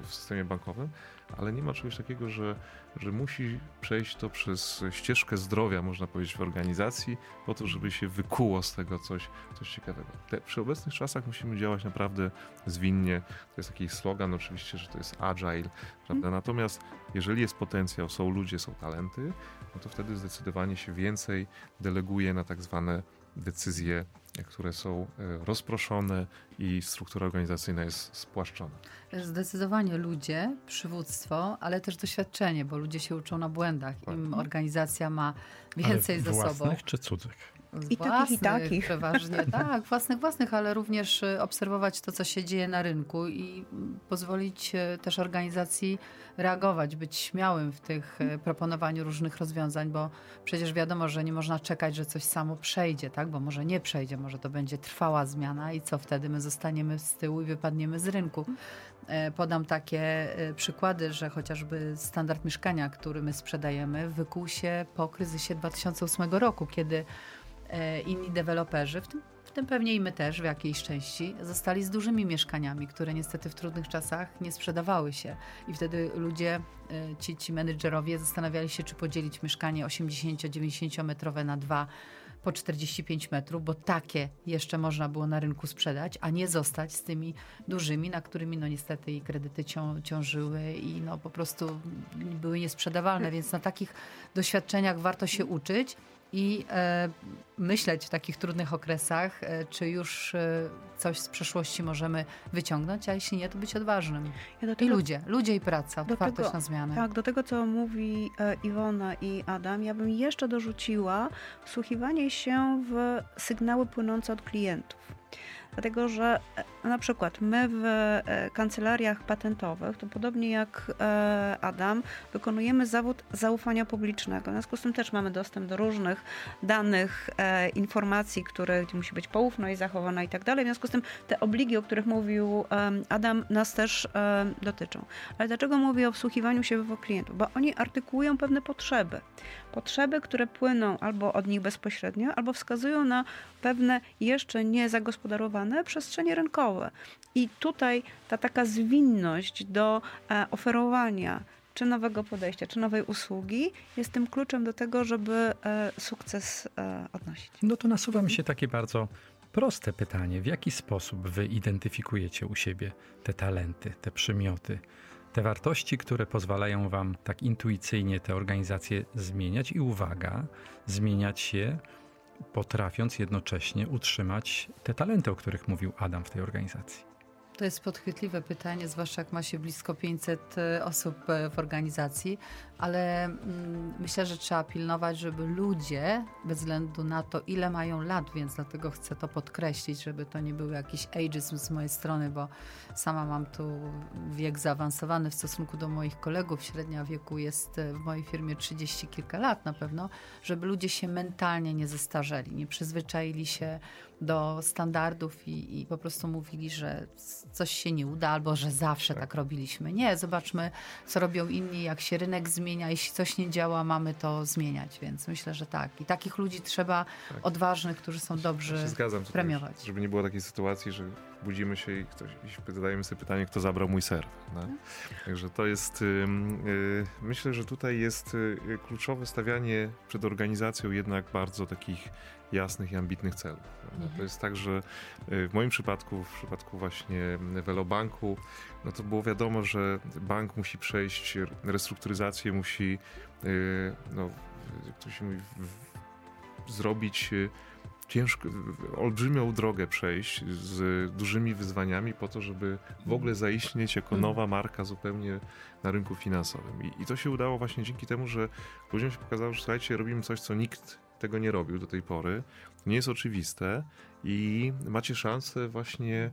[0.04, 0.90] w systemie bankowym,
[1.38, 2.56] ale nie ma czegoś takiego, że,
[2.96, 8.08] że musi przejść to przez ścieżkę zdrowia, można powiedzieć, w organizacji, po to, żeby się
[8.08, 9.30] wykuło z tego coś,
[9.60, 10.10] coś ciekawego.
[10.30, 12.32] Te, przy obecnych czasach musimy działać naprawdę
[12.66, 13.22] zwinnie.
[13.28, 15.70] To jest taki slogan oczywiście, że to jest agile,
[16.08, 16.28] prawda?
[16.28, 16.34] Mhm.
[16.34, 16.82] Natomiast
[17.14, 19.34] jeżeli jest potencjał, są ludzie, są talenty,
[19.76, 21.48] no to wtedy zdecydowanie się więcej
[21.80, 23.04] deleguje na tak zwane
[23.36, 24.06] decyzje,
[24.48, 26.28] które są e, rozproszone
[26.60, 28.76] i struktura organizacyjna jest spłaszczona.
[29.24, 33.96] Zdecydowanie ludzie, przywództwo, ale też doświadczenie, bo ludzie się uczą na błędach.
[34.08, 35.34] Im organizacja ma
[35.78, 36.54] więcej ale ze sobą.
[36.54, 37.59] Własnych czy cudzych?
[37.90, 38.86] I takich, i takich.
[38.86, 43.66] Przeważnie, tak, własnych, własnych, ale również y, obserwować to, co się dzieje na rynku i
[44.10, 46.00] pozwolić y, też organizacji
[46.38, 50.10] reagować, być śmiałym w tych y, proponowaniu różnych rozwiązań, bo
[50.46, 53.30] przecież wiadomo, że nie można czekać, że coś samo przejdzie, tak?
[53.30, 56.30] bo może nie przejdzie, może to będzie trwała zmiana i co wtedy?
[56.30, 58.46] My zostaniemy z tyłu i wypadniemy z rynku.
[59.08, 65.56] E, podam takie przykłady, że chociażby standard mieszkania, który my sprzedajemy, wykuł się po kryzysie
[65.56, 67.06] 2008 roku, kiedy
[68.06, 71.90] inni deweloperzy, w tym, w tym pewnie i my też w jakiejś części, zostali z
[71.90, 75.36] dużymi mieszkaniami, które niestety w trudnych czasach nie sprzedawały się.
[75.68, 81.58] I wtedy ludzie, e, ci, ci menedżerowie zastanawiali się, czy podzielić mieszkanie 80-90 metrowe na
[81.58, 81.88] dwa
[82.44, 87.04] po 45 metrów, bo takie jeszcze można było na rynku sprzedać, a nie zostać z
[87.04, 87.34] tymi
[87.68, 91.80] dużymi, na którymi no niestety i kredyty cią, ciążyły i no po prostu
[92.16, 93.94] były niesprzedawalne, więc na takich
[94.36, 95.98] doświadczeniach warto się uczyć
[96.34, 97.10] i e,
[97.58, 103.14] myśleć w takich trudnych okresach, e, czy już e, coś z przeszłości możemy wyciągnąć, a
[103.14, 104.32] jeśli nie, to być odważnym.
[104.62, 106.96] Ja tego, I ludzie, ludzie i praca, otwartość tego, na zmiany.
[106.96, 111.30] Tak, do tego, co mówi e, Iwona i Adam, ja bym jeszcze dorzuciła
[111.66, 115.00] wsłuchiwanie się w sygnały płynące od klientów.
[115.74, 116.40] Dlatego, że
[116.84, 122.04] e, na przykład my w e, kancelariach patentowych, to podobnie jak e, Adam,
[122.34, 124.52] wykonujemy zawód zaufania publicznego.
[124.52, 126.24] W związku z tym też mamy dostęp do różnych
[126.64, 127.30] danych,
[127.76, 130.66] informacji, które musi być poufność zachowana i tak dalej.
[130.66, 132.66] W związku z tym te obligi, o których mówił
[133.10, 134.08] Adam, nas też
[134.62, 135.06] dotyczą.
[135.38, 137.38] Ale dlaczego mówię o wsłuchiwaniu się w klientów?
[137.38, 139.22] Bo oni artykułują pewne potrzeby.
[139.72, 143.26] Potrzeby, które płyną albo od nich bezpośrednio, albo wskazują na
[143.62, 146.92] pewne jeszcze nie zagospodarowane przestrzenie rynkowe.
[147.36, 150.02] I tutaj ta taka zwinność do
[150.32, 155.92] e, oferowania czy nowego podejścia, czy nowej usługi jest tym kluczem do tego, żeby e,
[156.00, 157.52] sukces e, odnosić.
[157.64, 159.08] No to nasuwa mi się takie bardzo
[159.52, 160.42] proste pytanie.
[160.42, 162.92] W jaki sposób wy identyfikujecie u siebie
[163.24, 164.80] te talenty, te przymioty,
[165.34, 170.46] te wartości, które pozwalają wam tak intuicyjnie te organizacje zmieniać i uwaga,
[170.86, 171.78] zmieniać się
[172.54, 177.09] potrafiąc jednocześnie utrzymać te talenty, o których mówił Adam w tej organizacji.
[177.60, 182.40] To jest podchwytliwe pytanie, zwłaszcza jak ma się blisko 500 e, osób e, w organizacji,
[182.78, 188.26] ale mm, myślę, że trzeba pilnować, żeby ludzie, bez względu na to, ile mają lat,
[188.36, 192.48] więc dlatego chcę to podkreślić, żeby to nie był jakiś ageism z mojej strony, bo
[192.96, 193.64] sama mam tu
[194.32, 196.64] wiek zaawansowany w stosunku do moich kolegów.
[196.64, 200.10] Średnia wieku jest e, w mojej firmie 30 kilka lat na pewno,
[200.44, 203.80] żeby ludzie się mentalnie nie zestarzeli, nie przyzwyczaili się
[204.22, 207.08] do standardów i, i po prostu mówili, że
[207.52, 209.24] coś się nie uda, albo że zawsze tak.
[209.24, 209.94] tak robiliśmy.
[209.94, 210.72] Nie, zobaczmy,
[211.06, 215.28] co robią inni, jak się rynek zmienia, jeśli coś nie działa, mamy to zmieniać, więc
[215.28, 216.02] myślę, że tak.
[216.02, 217.38] I takich ludzi trzeba tak.
[217.46, 219.86] odważnych, którzy są dobrzy, ja się zgadzam, premiować.
[219.86, 221.04] Żeby nie było takiej sytuacji, że
[221.44, 222.30] budzimy się i ktoś
[222.70, 224.26] i zadajemy sobie pytanie, kto zabrał mój ser.
[224.56, 224.62] No?
[225.26, 231.66] Także to jest, yy, myślę, że tutaj jest yy, kluczowe stawianie przed organizacją jednak bardzo
[231.66, 232.10] takich
[232.52, 233.80] jasnych i ambitnych celów.
[233.94, 234.12] Mhm.
[234.18, 234.82] To jest tak, że
[235.32, 238.38] y, w moim przypadku, w przypadku właśnie Velobanku,
[238.86, 243.00] no to było wiadomo, że bank musi przejść restrukturyzację, musi,
[243.44, 244.30] y, no,
[244.86, 245.40] jak to się mówi,
[246.68, 247.50] zrobić y,
[248.08, 248.50] ciężko,
[248.98, 254.22] olbrzymią drogę przejść z dużymi wyzwaniami po to, żeby w ogóle zaistnieć jako mhm.
[254.22, 255.40] nowa marka zupełnie
[255.84, 256.84] na rynku finansowym.
[256.84, 258.50] I, I, to się udało właśnie dzięki temu, że
[258.94, 262.44] ludziom się pokazało, że słuchajcie, robimy coś, co nikt tego nie robił do tej pory.
[262.86, 263.84] Nie jest oczywiste
[264.24, 266.32] i macie szansę właśnie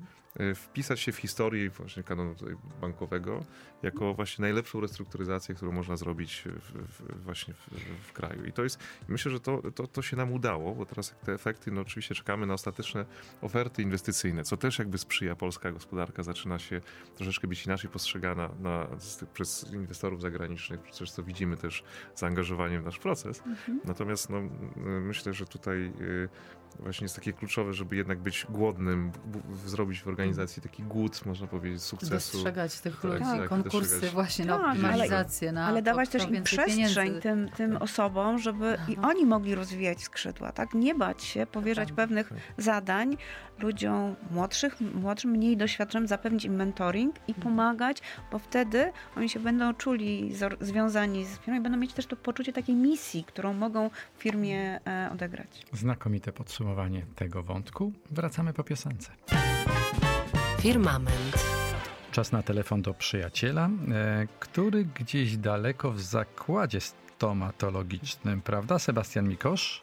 [0.55, 2.35] wpisać się w historię właśnie kanonu
[2.81, 3.45] bankowego
[3.83, 7.69] jako właśnie najlepszą restrukturyzację, którą można zrobić w, w, właśnie w,
[8.09, 8.45] w, kraju.
[8.45, 11.71] I to jest, myślę, że to, to, to się nam udało, bo teraz te efekty,
[11.71, 13.05] no oczywiście czekamy na ostateczne
[13.41, 16.81] oferty inwestycyjne, co też jakby sprzyja polska gospodarka, zaczyna się
[17.15, 18.87] troszeczkę być inaczej postrzegana na,
[19.35, 23.43] przez inwestorów zagranicznych, przecież to widzimy też zaangażowaniem w nasz proces.
[23.47, 23.81] Mhm.
[23.85, 24.43] Natomiast no,
[25.01, 26.29] myślę, że tutaj y,
[26.81, 29.13] właśnie jest takie kluczowe, żeby jednak być głodnym,
[29.65, 30.26] zrobić w organizacji
[30.63, 32.11] taki głód, można powiedzieć, sukcesu.
[32.11, 34.15] Dostrzegać tych tak, ludzi, tak, konkursy dostrzegać.
[34.15, 35.49] właśnie na tak, optymalizację.
[35.49, 37.83] Ale, na ale dawać też im przestrzeń tym, tym tak.
[37.83, 38.93] osobom, żeby Aha.
[38.93, 40.75] i oni mogli rozwijać skrzydła, tak?
[40.75, 42.39] Nie bać się, powierzać tak, pewnych tak.
[42.59, 43.17] zadań
[43.59, 47.43] ludziom młodszych, młodszym, mniej doświadczonym, zapewnić im mentoring i mhm.
[47.43, 52.17] pomagać, bo wtedy oni się będą czuli związani z firmą i będą mieć też to
[52.17, 55.67] poczucie takiej misji, którą mogą w firmie e, odegrać.
[55.73, 57.93] Znakomite podsumowanie podsumowanie tego wątku.
[58.11, 59.11] Wracamy po piosence.
[60.67, 61.47] Firmament.
[62.13, 68.79] Czas na telefon do przyjaciela, e, który gdzieś daleko w zakładzie stomatologicznym, prawda?
[68.79, 69.83] Sebastian Mikosz?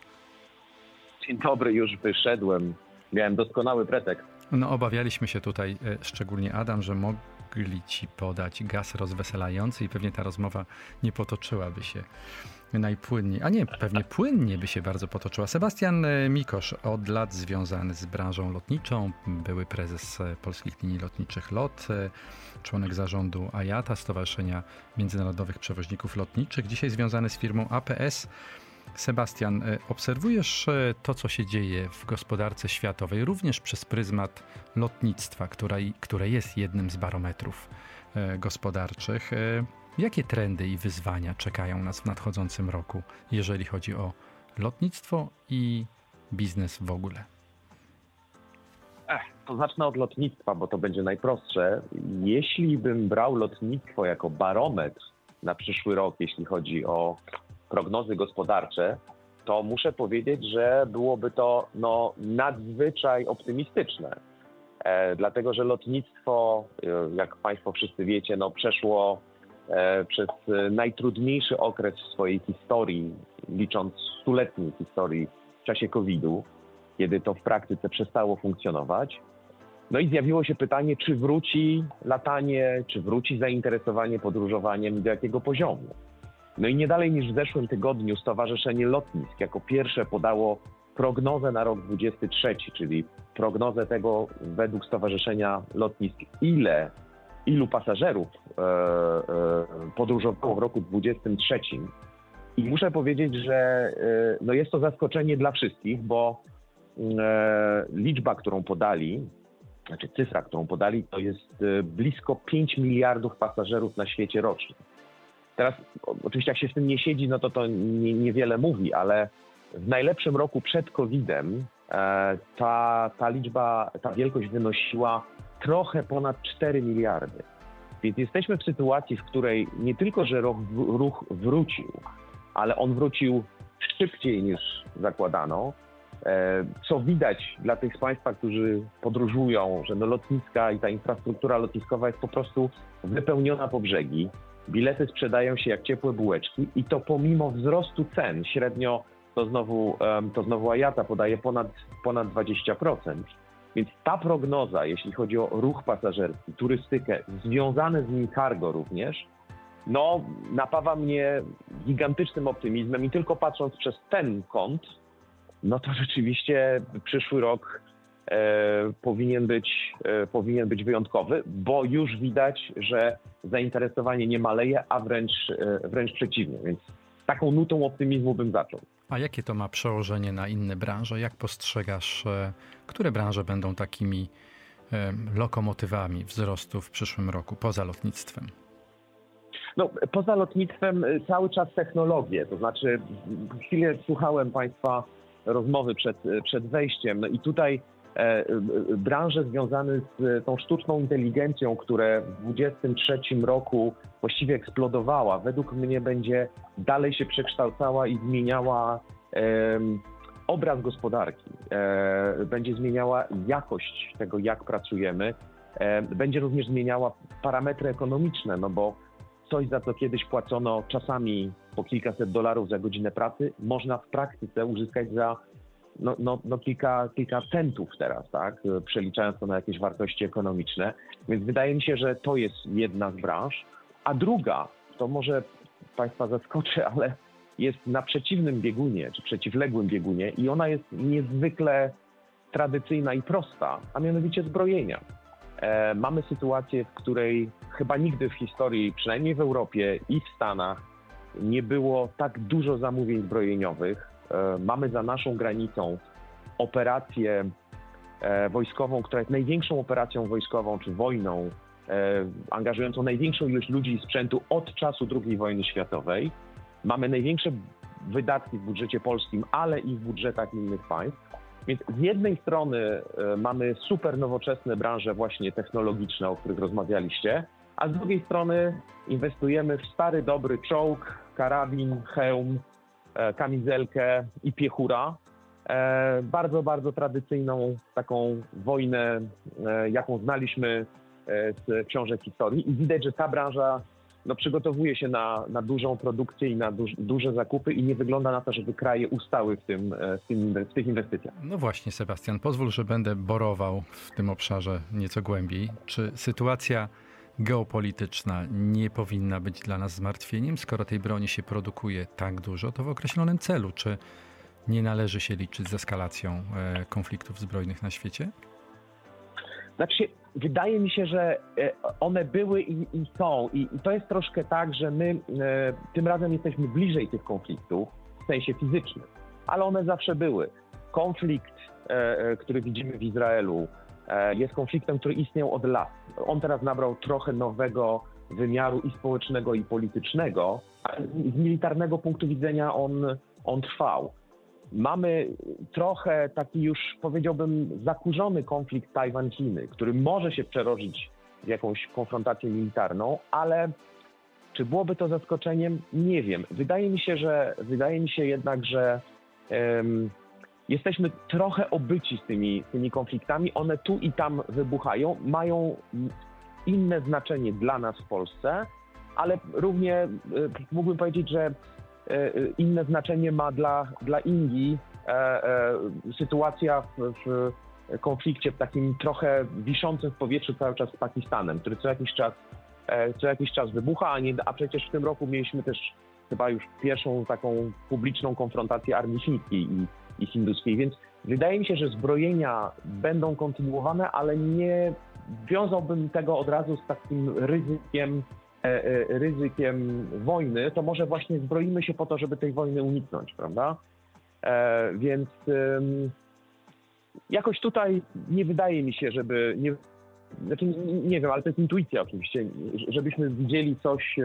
[1.27, 2.73] Dzień dobry, już wyszedłem.
[3.13, 4.25] Miałem doskonały pretekst.
[4.51, 10.11] No, obawialiśmy się tutaj, e, szczególnie Adam, że mogli ci podać gaz rozweselający i pewnie
[10.11, 10.65] ta rozmowa
[11.03, 12.03] nie potoczyłaby się
[12.79, 15.47] najpłynniej, a nie, pewnie płynnie by się bardzo potoczyła.
[15.47, 21.51] Sebastian e, Mikosz, od lat związany z branżą lotniczą, były prezes e, Polskich Linii Lotniczych
[21.51, 22.09] LOT, e,
[22.63, 24.63] członek zarządu AJATA, Stowarzyszenia
[24.97, 28.27] Międzynarodowych Przewoźników Lotniczych, dzisiaj związany z firmą APS.
[28.95, 30.65] Sebastian, obserwujesz
[31.03, 34.43] to, co się dzieje w gospodarce światowej, również przez pryzmat
[34.75, 37.69] lotnictwa, która, które jest jednym z barometrów
[38.39, 39.31] gospodarczych.
[39.97, 43.01] Jakie trendy i wyzwania czekają nas w nadchodzącym roku,
[43.31, 44.11] jeżeli chodzi o
[44.57, 45.85] lotnictwo i
[46.33, 47.23] biznes w ogóle?
[49.07, 51.81] Ech, to zacznę od lotnictwa, bo to będzie najprostsze.
[52.23, 55.01] Jeśli bym brał lotnictwo jako barometr
[55.43, 57.17] na przyszły rok, jeśli chodzi o
[57.69, 58.97] prognozy gospodarcze,
[59.45, 64.19] to muszę powiedzieć, że byłoby to no, nadzwyczaj optymistyczne.
[64.83, 69.21] E, dlatego, że lotnictwo, e, jak Państwo wszyscy wiecie, no, przeszło
[70.07, 70.27] przez
[70.71, 73.11] najtrudniejszy okres w swojej historii,
[73.49, 75.27] licząc stuletniej historii
[75.61, 76.43] w czasie COVID-u,
[76.97, 79.21] kiedy to w praktyce przestało funkcjonować.
[79.91, 85.87] No i zjawiło się pytanie, czy wróci latanie, czy wróci zainteresowanie podróżowaniem do jakiego poziomu.
[86.57, 90.57] No i nie dalej niż w zeszłym tygodniu Stowarzyszenie Lotnisk jako pierwsze podało
[90.95, 93.05] prognozę na rok 2023, czyli
[93.35, 96.91] prognozę tego według Stowarzyszenia Lotnisk, ile
[97.45, 99.23] ilu pasażerów e, e,
[99.95, 101.59] podróżowało w roku 2023.
[102.57, 106.43] I muszę powiedzieć, że e, no jest to zaskoczenie dla wszystkich, bo
[107.93, 109.21] liczba, którą podali,
[109.87, 114.75] znaczy cyfra, którą podali, to jest blisko 5 miliardów pasażerów na świecie rocznie.
[115.55, 115.73] Teraz
[116.23, 119.29] oczywiście jak się w tym nie siedzi, no to to nie, niewiele mówi, ale
[119.73, 121.65] w najlepszym roku przed COVID-em
[122.57, 125.23] ta, ta liczba, ta wielkość wynosiła
[125.63, 127.43] trochę ponad 4 miliardy.
[128.03, 130.41] Więc jesteśmy w sytuacji, w której nie tylko, że
[130.75, 131.91] ruch wrócił,
[132.53, 133.43] ale on wrócił
[133.97, 135.73] szybciej niż zakładano.
[136.25, 141.57] E, co widać dla tych z Państwa, którzy podróżują, że no lotniska i ta infrastruktura
[141.57, 142.69] lotniskowa jest po prostu
[143.03, 144.29] wypełniona po brzegi.
[144.69, 149.03] Bilety sprzedają się jak ciepłe bułeczki i to pomimo wzrostu cen, średnio
[149.35, 149.97] to znowu,
[150.33, 151.67] to znowu Ajata podaje ponad,
[152.03, 153.23] ponad 20%.
[153.75, 159.27] Więc ta prognoza, jeśli chodzi o ruch pasażerski, turystykę, związane z nim cargo również,
[159.87, 161.41] no napawa mnie
[161.85, 164.81] gigantycznym optymizmem i tylko patrząc przez ten kąt,
[165.63, 167.81] no to rzeczywiście przyszły rok
[169.01, 169.93] powinien, być,
[170.31, 175.31] powinien być wyjątkowy, bo już widać, że zainteresowanie nie maleje, a wręcz,
[175.83, 176.57] wręcz przeciwnie.
[176.63, 176.79] Więc
[177.25, 178.79] taką nutą optymizmu bym zaczął.
[179.13, 181.19] A jakie to ma przełożenie na inne branże?
[181.19, 182.23] Jak postrzegasz,
[182.87, 184.29] które branże będą takimi
[185.35, 188.47] lokomotywami wzrostu w przyszłym roku poza lotnictwem?
[189.77, 193.01] No, poza lotnictwem y, cały czas technologie, to znaczy
[193.65, 195.03] chwilę słuchałem Państwa
[195.45, 197.92] rozmowy przed, przed wejściem no i tutaj e,
[198.97, 206.47] branże związane z tą sztuczną inteligencją, które w 2023 roku właściwie eksplodowała, według mnie będzie
[206.77, 208.99] dalej się przekształcała i zmieniała
[209.35, 209.79] e,
[210.47, 215.33] obraz gospodarki, e, będzie zmieniała jakość tego, jak pracujemy,
[215.75, 217.11] e, będzie również zmieniała
[217.43, 218.95] parametry ekonomiczne, no bo
[219.49, 224.65] coś, za co kiedyś płacono czasami po kilkaset dolarów za godzinę pracy, można w praktyce
[224.65, 225.37] uzyskać za
[225.99, 228.55] no, no, no kilka, kilka centów teraz, tak?
[228.85, 230.93] Przeliczając to na jakieś wartości ekonomiczne.
[231.29, 233.65] Więc wydaje mi się, że to jest jedna z branż.
[234.03, 235.43] A druga, to może
[235.95, 237.15] Państwa zaskoczę, ale
[237.57, 241.91] jest na przeciwnym biegunie, czy przeciwległym biegunie i ona jest niezwykle
[242.51, 245.01] tradycyjna i prosta, a mianowicie zbrojenia.
[245.57, 250.81] E, mamy sytuację, w której chyba nigdy w historii, przynajmniej w Europie i w Stanach,
[251.41, 254.12] nie było tak dużo zamówień zbrojeniowych.
[254.33, 255.97] E, mamy za naszą granicą
[256.57, 257.45] operację
[258.21, 261.49] e, wojskową, która jest największą operacją wojskową czy wojną,
[262.51, 266.31] angażującą największą ilość ludzi i sprzętu od czasu II wojny światowej.
[266.83, 267.51] Mamy największe
[268.07, 271.33] wydatki w budżecie polskim, ale i w budżetach innych państw.
[271.67, 277.43] Więc z jednej strony e, mamy super nowoczesne branże właśnie technologiczne, o których rozmawialiście,
[277.75, 282.72] a z drugiej strony inwestujemy w stary, dobry czołg, karabin, hełm, e,
[283.35, 285.17] kamizelkę i piechura.
[285.69, 289.21] E, bardzo, bardzo tradycyjną taką wojnę,
[289.91, 290.85] jaką znaliśmy
[291.67, 293.81] z książek historii i widać, że ta branża
[294.25, 298.31] no, przygotowuje się na, na dużą produkcję i na duż, duże zakupy i nie wygląda
[298.31, 301.33] na to, żeby kraje ustały w, tym, e, w, tym, w tych inwestycjach.
[301.43, 305.69] No właśnie, Sebastian, pozwól, że będę borował w tym obszarze nieco głębiej.
[305.85, 306.89] Czy sytuacja
[307.39, 312.83] geopolityczna nie powinna być dla nas zmartwieniem, skoro tej broni się produkuje tak dużo, to
[312.83, 313.71] w określonym celu?
[313.71, 313.97] Czy
[314.67, 318.29] nie należy się liczyć z eskalacją e, konfliktów zbrojnych na świecie?
[319.75, 323.49] Znaczy, wydaje mi się, że e, one były i, i są.
[323.53, 327.87] I, I, to jest troszkę tak, że my e, tym razem jesteśmy bliżej tych konfliktów
[328.23, 329.05] w sensie fizycznym,
[329.47, 330.49] ale one zawsze były.
[330.91, 331.53] Konflikt,
[331.89, 333.67] e, e który widzimy w Izraelu,
[334.35, 335.89] jest konfliktem, który istniał od lat.
[336.25, 342.73] On teraz nabrał trochę nowego wymiaru i społecznego, i politycznego, ale z militarnego punktu widzenia
[342.73, 344.11] on, on trwał.
[344.71, 345.27] Mamy
[345.71, 351.11] trochę taki już powiedziałbym zakurzony konflikt Tajwan-Chiny, który może się przerodzić
[351.43, 353.69] w jakąś konfrontację militarną, ale
[354.53, 355.81] czy byłoby to zaskoczeniem?
[355.93, 356.45] Nie wiem.
[356.51, 359.01] Wydaje mi się, że wydaje mi się jednak, że
[360.69, 363.53] jesteśmy trochę obyci z tymi, tymi konfliktami.
[363.53, 365.75] One tu i tam wybuchają, mają
[366.65, 368.65] inne znaczenie dla nas w Polsce,
[369.15, 371.53] ale równie y, mógłbym powiedzieć, że
[372.07, 375.41] E, e, inne znaczenie ma dla, dla Indii e,
[376.17, 377.51] sytuacja w, w
[377.99, 382.33] konflikcie takim trochę wiszącym w powietrzu cały czas z Pakistanem, który co jakiś czas,
[383.21, 385.77] co jakiś czas wybucha, a, nie, a przecież w tym roku mieliśmy też
[386.29, 389.85] chyba już pierwszą taką publiczną konfrontację armii chińskiej i,
[390.25, 390.93] hinduskiej, więc
[391.25, 394.93] wydaje mi się, że zbrojenia będą kontynuowane, ale nie
[395.49, 398.23] wiązałbym tego od razu z takim ryzykiem
[398.63, 403.33] E, e, ryzykiem wojny, to może właśnie zbroimy się po to, żeby tej wojny uniknąć,
[403.33, 403.77] prawda?
[404.43, 405.29] E, więc
[407.29, 409.55] jakoś tutaj nie wydaje mi się, żeby.
[409.57, 409.75] Nie,
[410.47, 410.65] znaczy,
[411.03, 412.45] nie wiem, ale to jest intuicja oczywiście,
[412.87, 414.19] żebyśmy widzieli coś,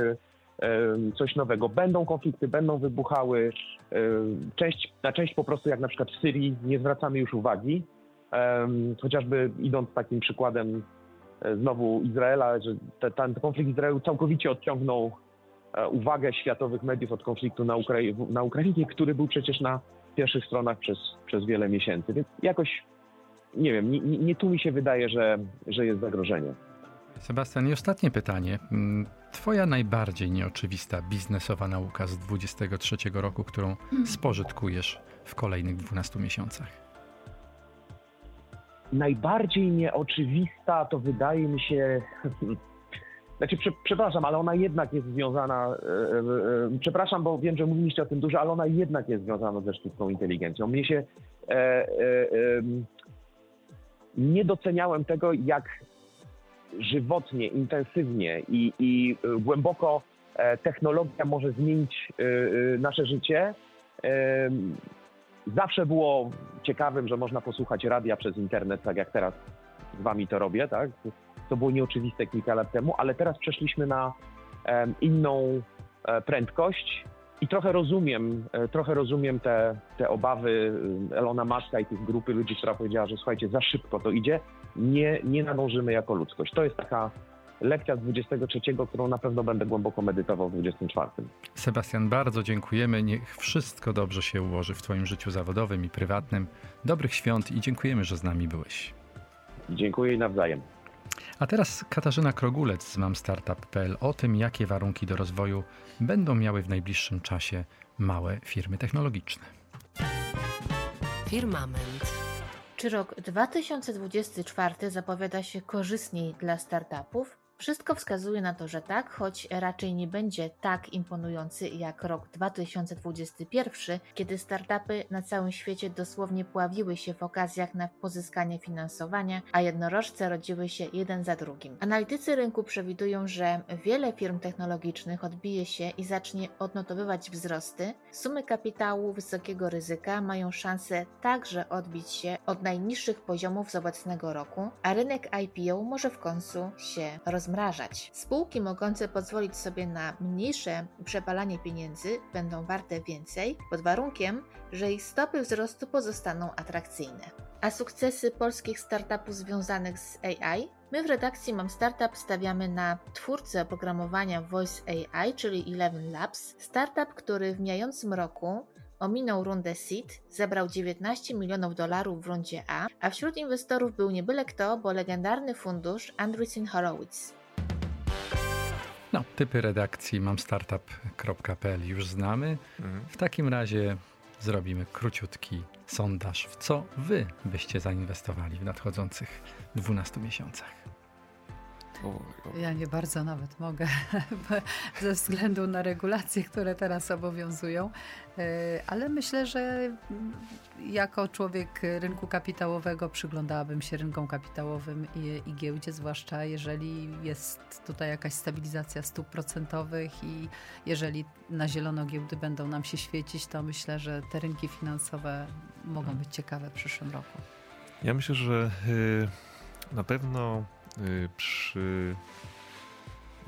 [1.18, 1.68] coś nowego.
[1.68, 3.52] Będą konflikty, będą wybuchały.
[4.56, 7.82] Część, na część po prostu, jak na przykład w Syrii, nie zwracamy już uwagi.
[9.00, 10.82] Chociażby idąc takim przykładem
[11.42, 15.12] E, znowu Izraela, że te, ten konflikt Izraelu całkowicie odciągnął
[15.74, 19.80] e, uwagę światowych mediów od konfliktu na, Ukrai na Ukrainie, który był przecież na
[20.16, 22.12] pierwszych stronach przez, przez wiele miesięcy.
[22.12, 22.82] Więc jakoś,
[23.54, 26.54] nie wiem, nie, nie tu mi się wydaje, że, że jest zagrożenie.
[27.20, 28.58] Sebastian, i ostatnie pytanie.
[28.72, 34.06] Mm, twoja najbardziej nieoczywista biznesowa nauka z 23 roku, którą hmm.
[34.06, 36.88] spożytkujesz w kolejnych 12 miesiącach?
[38.92, 42.00] najbardziej nieoczywista to wydaje mi się.
[43.38, 45.66] Znaczy, prze, przepraszam, ale ona jednak jest związana.
[45.66, 46.18] E, e,
[46.74, 49.74] e, przepraszam, bo wiem, że mówiliście o tym dużo, ale ona jednak jest związana ze
[49.74, 50.66] sztuczną inteligencją.
[50.66, 51.04] Mnie się.
[51.48, 51.88] E, e,
[54.16, 55.64] nie doceniałem tego, jak
[56.78, 60.02] żywotnie, intensywnie i, i głęboko
[60.62, 62.12] technologia może zmienić
[62.78, 63.54] nasze życie.
[65.56, 66.30] Zawsze było
[66.62, 69.34] ciekawym, że można posłuchać radia przez internet, tak jak teraz
[70.00, 70.90] z wami to robię, tak?
[71.48, 74.12] To było nieoczywiste kilka lat temu, ale teraz przeszliśmy na
[75.00, 75.62] inną
[76.04, 77.04] e, prędkość
[77.40, 80.72] i trochę rozumiem, e, trochę rozumiem te, te obawy
[81.12, 84.40] e, Elona Muska i tych grupy ludzi, która powiedziała, że słuchajcie, za szybko to idzie,
[84.78, 86.52] nie, nie nadążymy jako ludzkość.
[86.54, 87.10] To jest taka
[87.60, 91.10] lekcja z 23, którą na pewno będę głęboko medytował w 24.
[91.54, 93.02] Sebastian, bardzo dziękujemy.
[93.02, 96.46] Niech wszystko dobrze się ułoży w Twoim życiu zawodowym i prywatnym.
[96.84, 98.94] Dobrych świąt i dziękujemy, że z nami byłeś.
[99.70, 100.60] Dziękuję i nawzajem.
[101.38, 105.64] A teraz Katarzyna Krogulec z mamstartup.pl o tym, jakie warunki do rozwoju
[106.00, 107.64] będą miały w najbliższym czasie
[107.98, 109.44] małe firmy technologiczne.
[111.28, 112.17] Firmament.
[112.78, 117.36] Czy rok 2024 zapowiada się korzystniej dla startupów?
[117.60, 124.00] Wszystko wskazuje na to, że tak, choć raczej nie będzie tak imponujący jak rok 2021,
[124.14, 130.28] kiedy startupy na całym świecie dosłownie pławiły się w okazjach na pozyskanie finansowania, a jednorożce
[130.28, 131.76] rodziły się jeden za drugim.
[131.80, 137.94] Analitycy rynku przewidują, że wiele firm technologicznych odbije się i zacznie odnotowywać wzrosty.
[138.12, 144.70] Sumy kapitału wysokiego ryzyka mają szansę także odbić się od najniższych poziomów z obecnego roku,
[144.82, 148.10] a rynek IPO może w końcu się rozwijać rozmrażać.
[148.14, 155.02] Spółki mogące pozwolić sobie na mniejsze przepalanie pieniędzy będą warte więcej, pod warunkiem, że ich
[155.02, 157.30] stopy wzrostu pozostaną atrakcyjne.
[157.60, 160.68] A sukcesy polskich startupów związanych z AI?
[160.92, 167.14] My w redakcji Mam Startup stawiamy na twórcę oprogramowania Voice AI, czyli Eleven Labs, startup,
[167.14, 168.66] który w mijającym roku
[168.98, 174.22] ominął rundę seed, zebrał 19 milionów dolarów w rundzie A, a wśród inwestorów był nie
[174.22, 177.37] byle kto, bo legendarny fundusz Andreessen Horowitz.
[179.12, 182.58] No, typy redakcji mamstartup.pl już znamy.
[182.80, 183.04] Mhm.
[183.08, 183.96] W takim razie
[184.40, 189.42] zrobimy króciutki sondaż, w co wy byście zainwestowali w nadchodzących
[189.74, 190.97] 12 miesiącach.
[192.60, 193.86] Ja nie bardzo nawet mogę,
[195.02, 197.90] ze względu na regulacje, które teraz obowiązują,
[198.38, 199.90] e, ale myślę, że
[200.86, 208.08] jako człowiek rynku kapitałowego przyglądałabym się rynkom kapitałowym i, i giełdzie, zwłaszcza jeżeli jest tutaj
[208.08, 210.48] jakaś stabilizacja stóp procentowych i
[210.86, 215.46] jeżeli na zielono giełdy będą nam się świecić, to myślę, że te rynki finansowe
[215.84, 217.38] mogą być ciekawe w przyszłym roku.
[218.02, 219.28] Ja myślę, że y,
[219.92, 220.64] na pewno
[221.36, 222.16] przy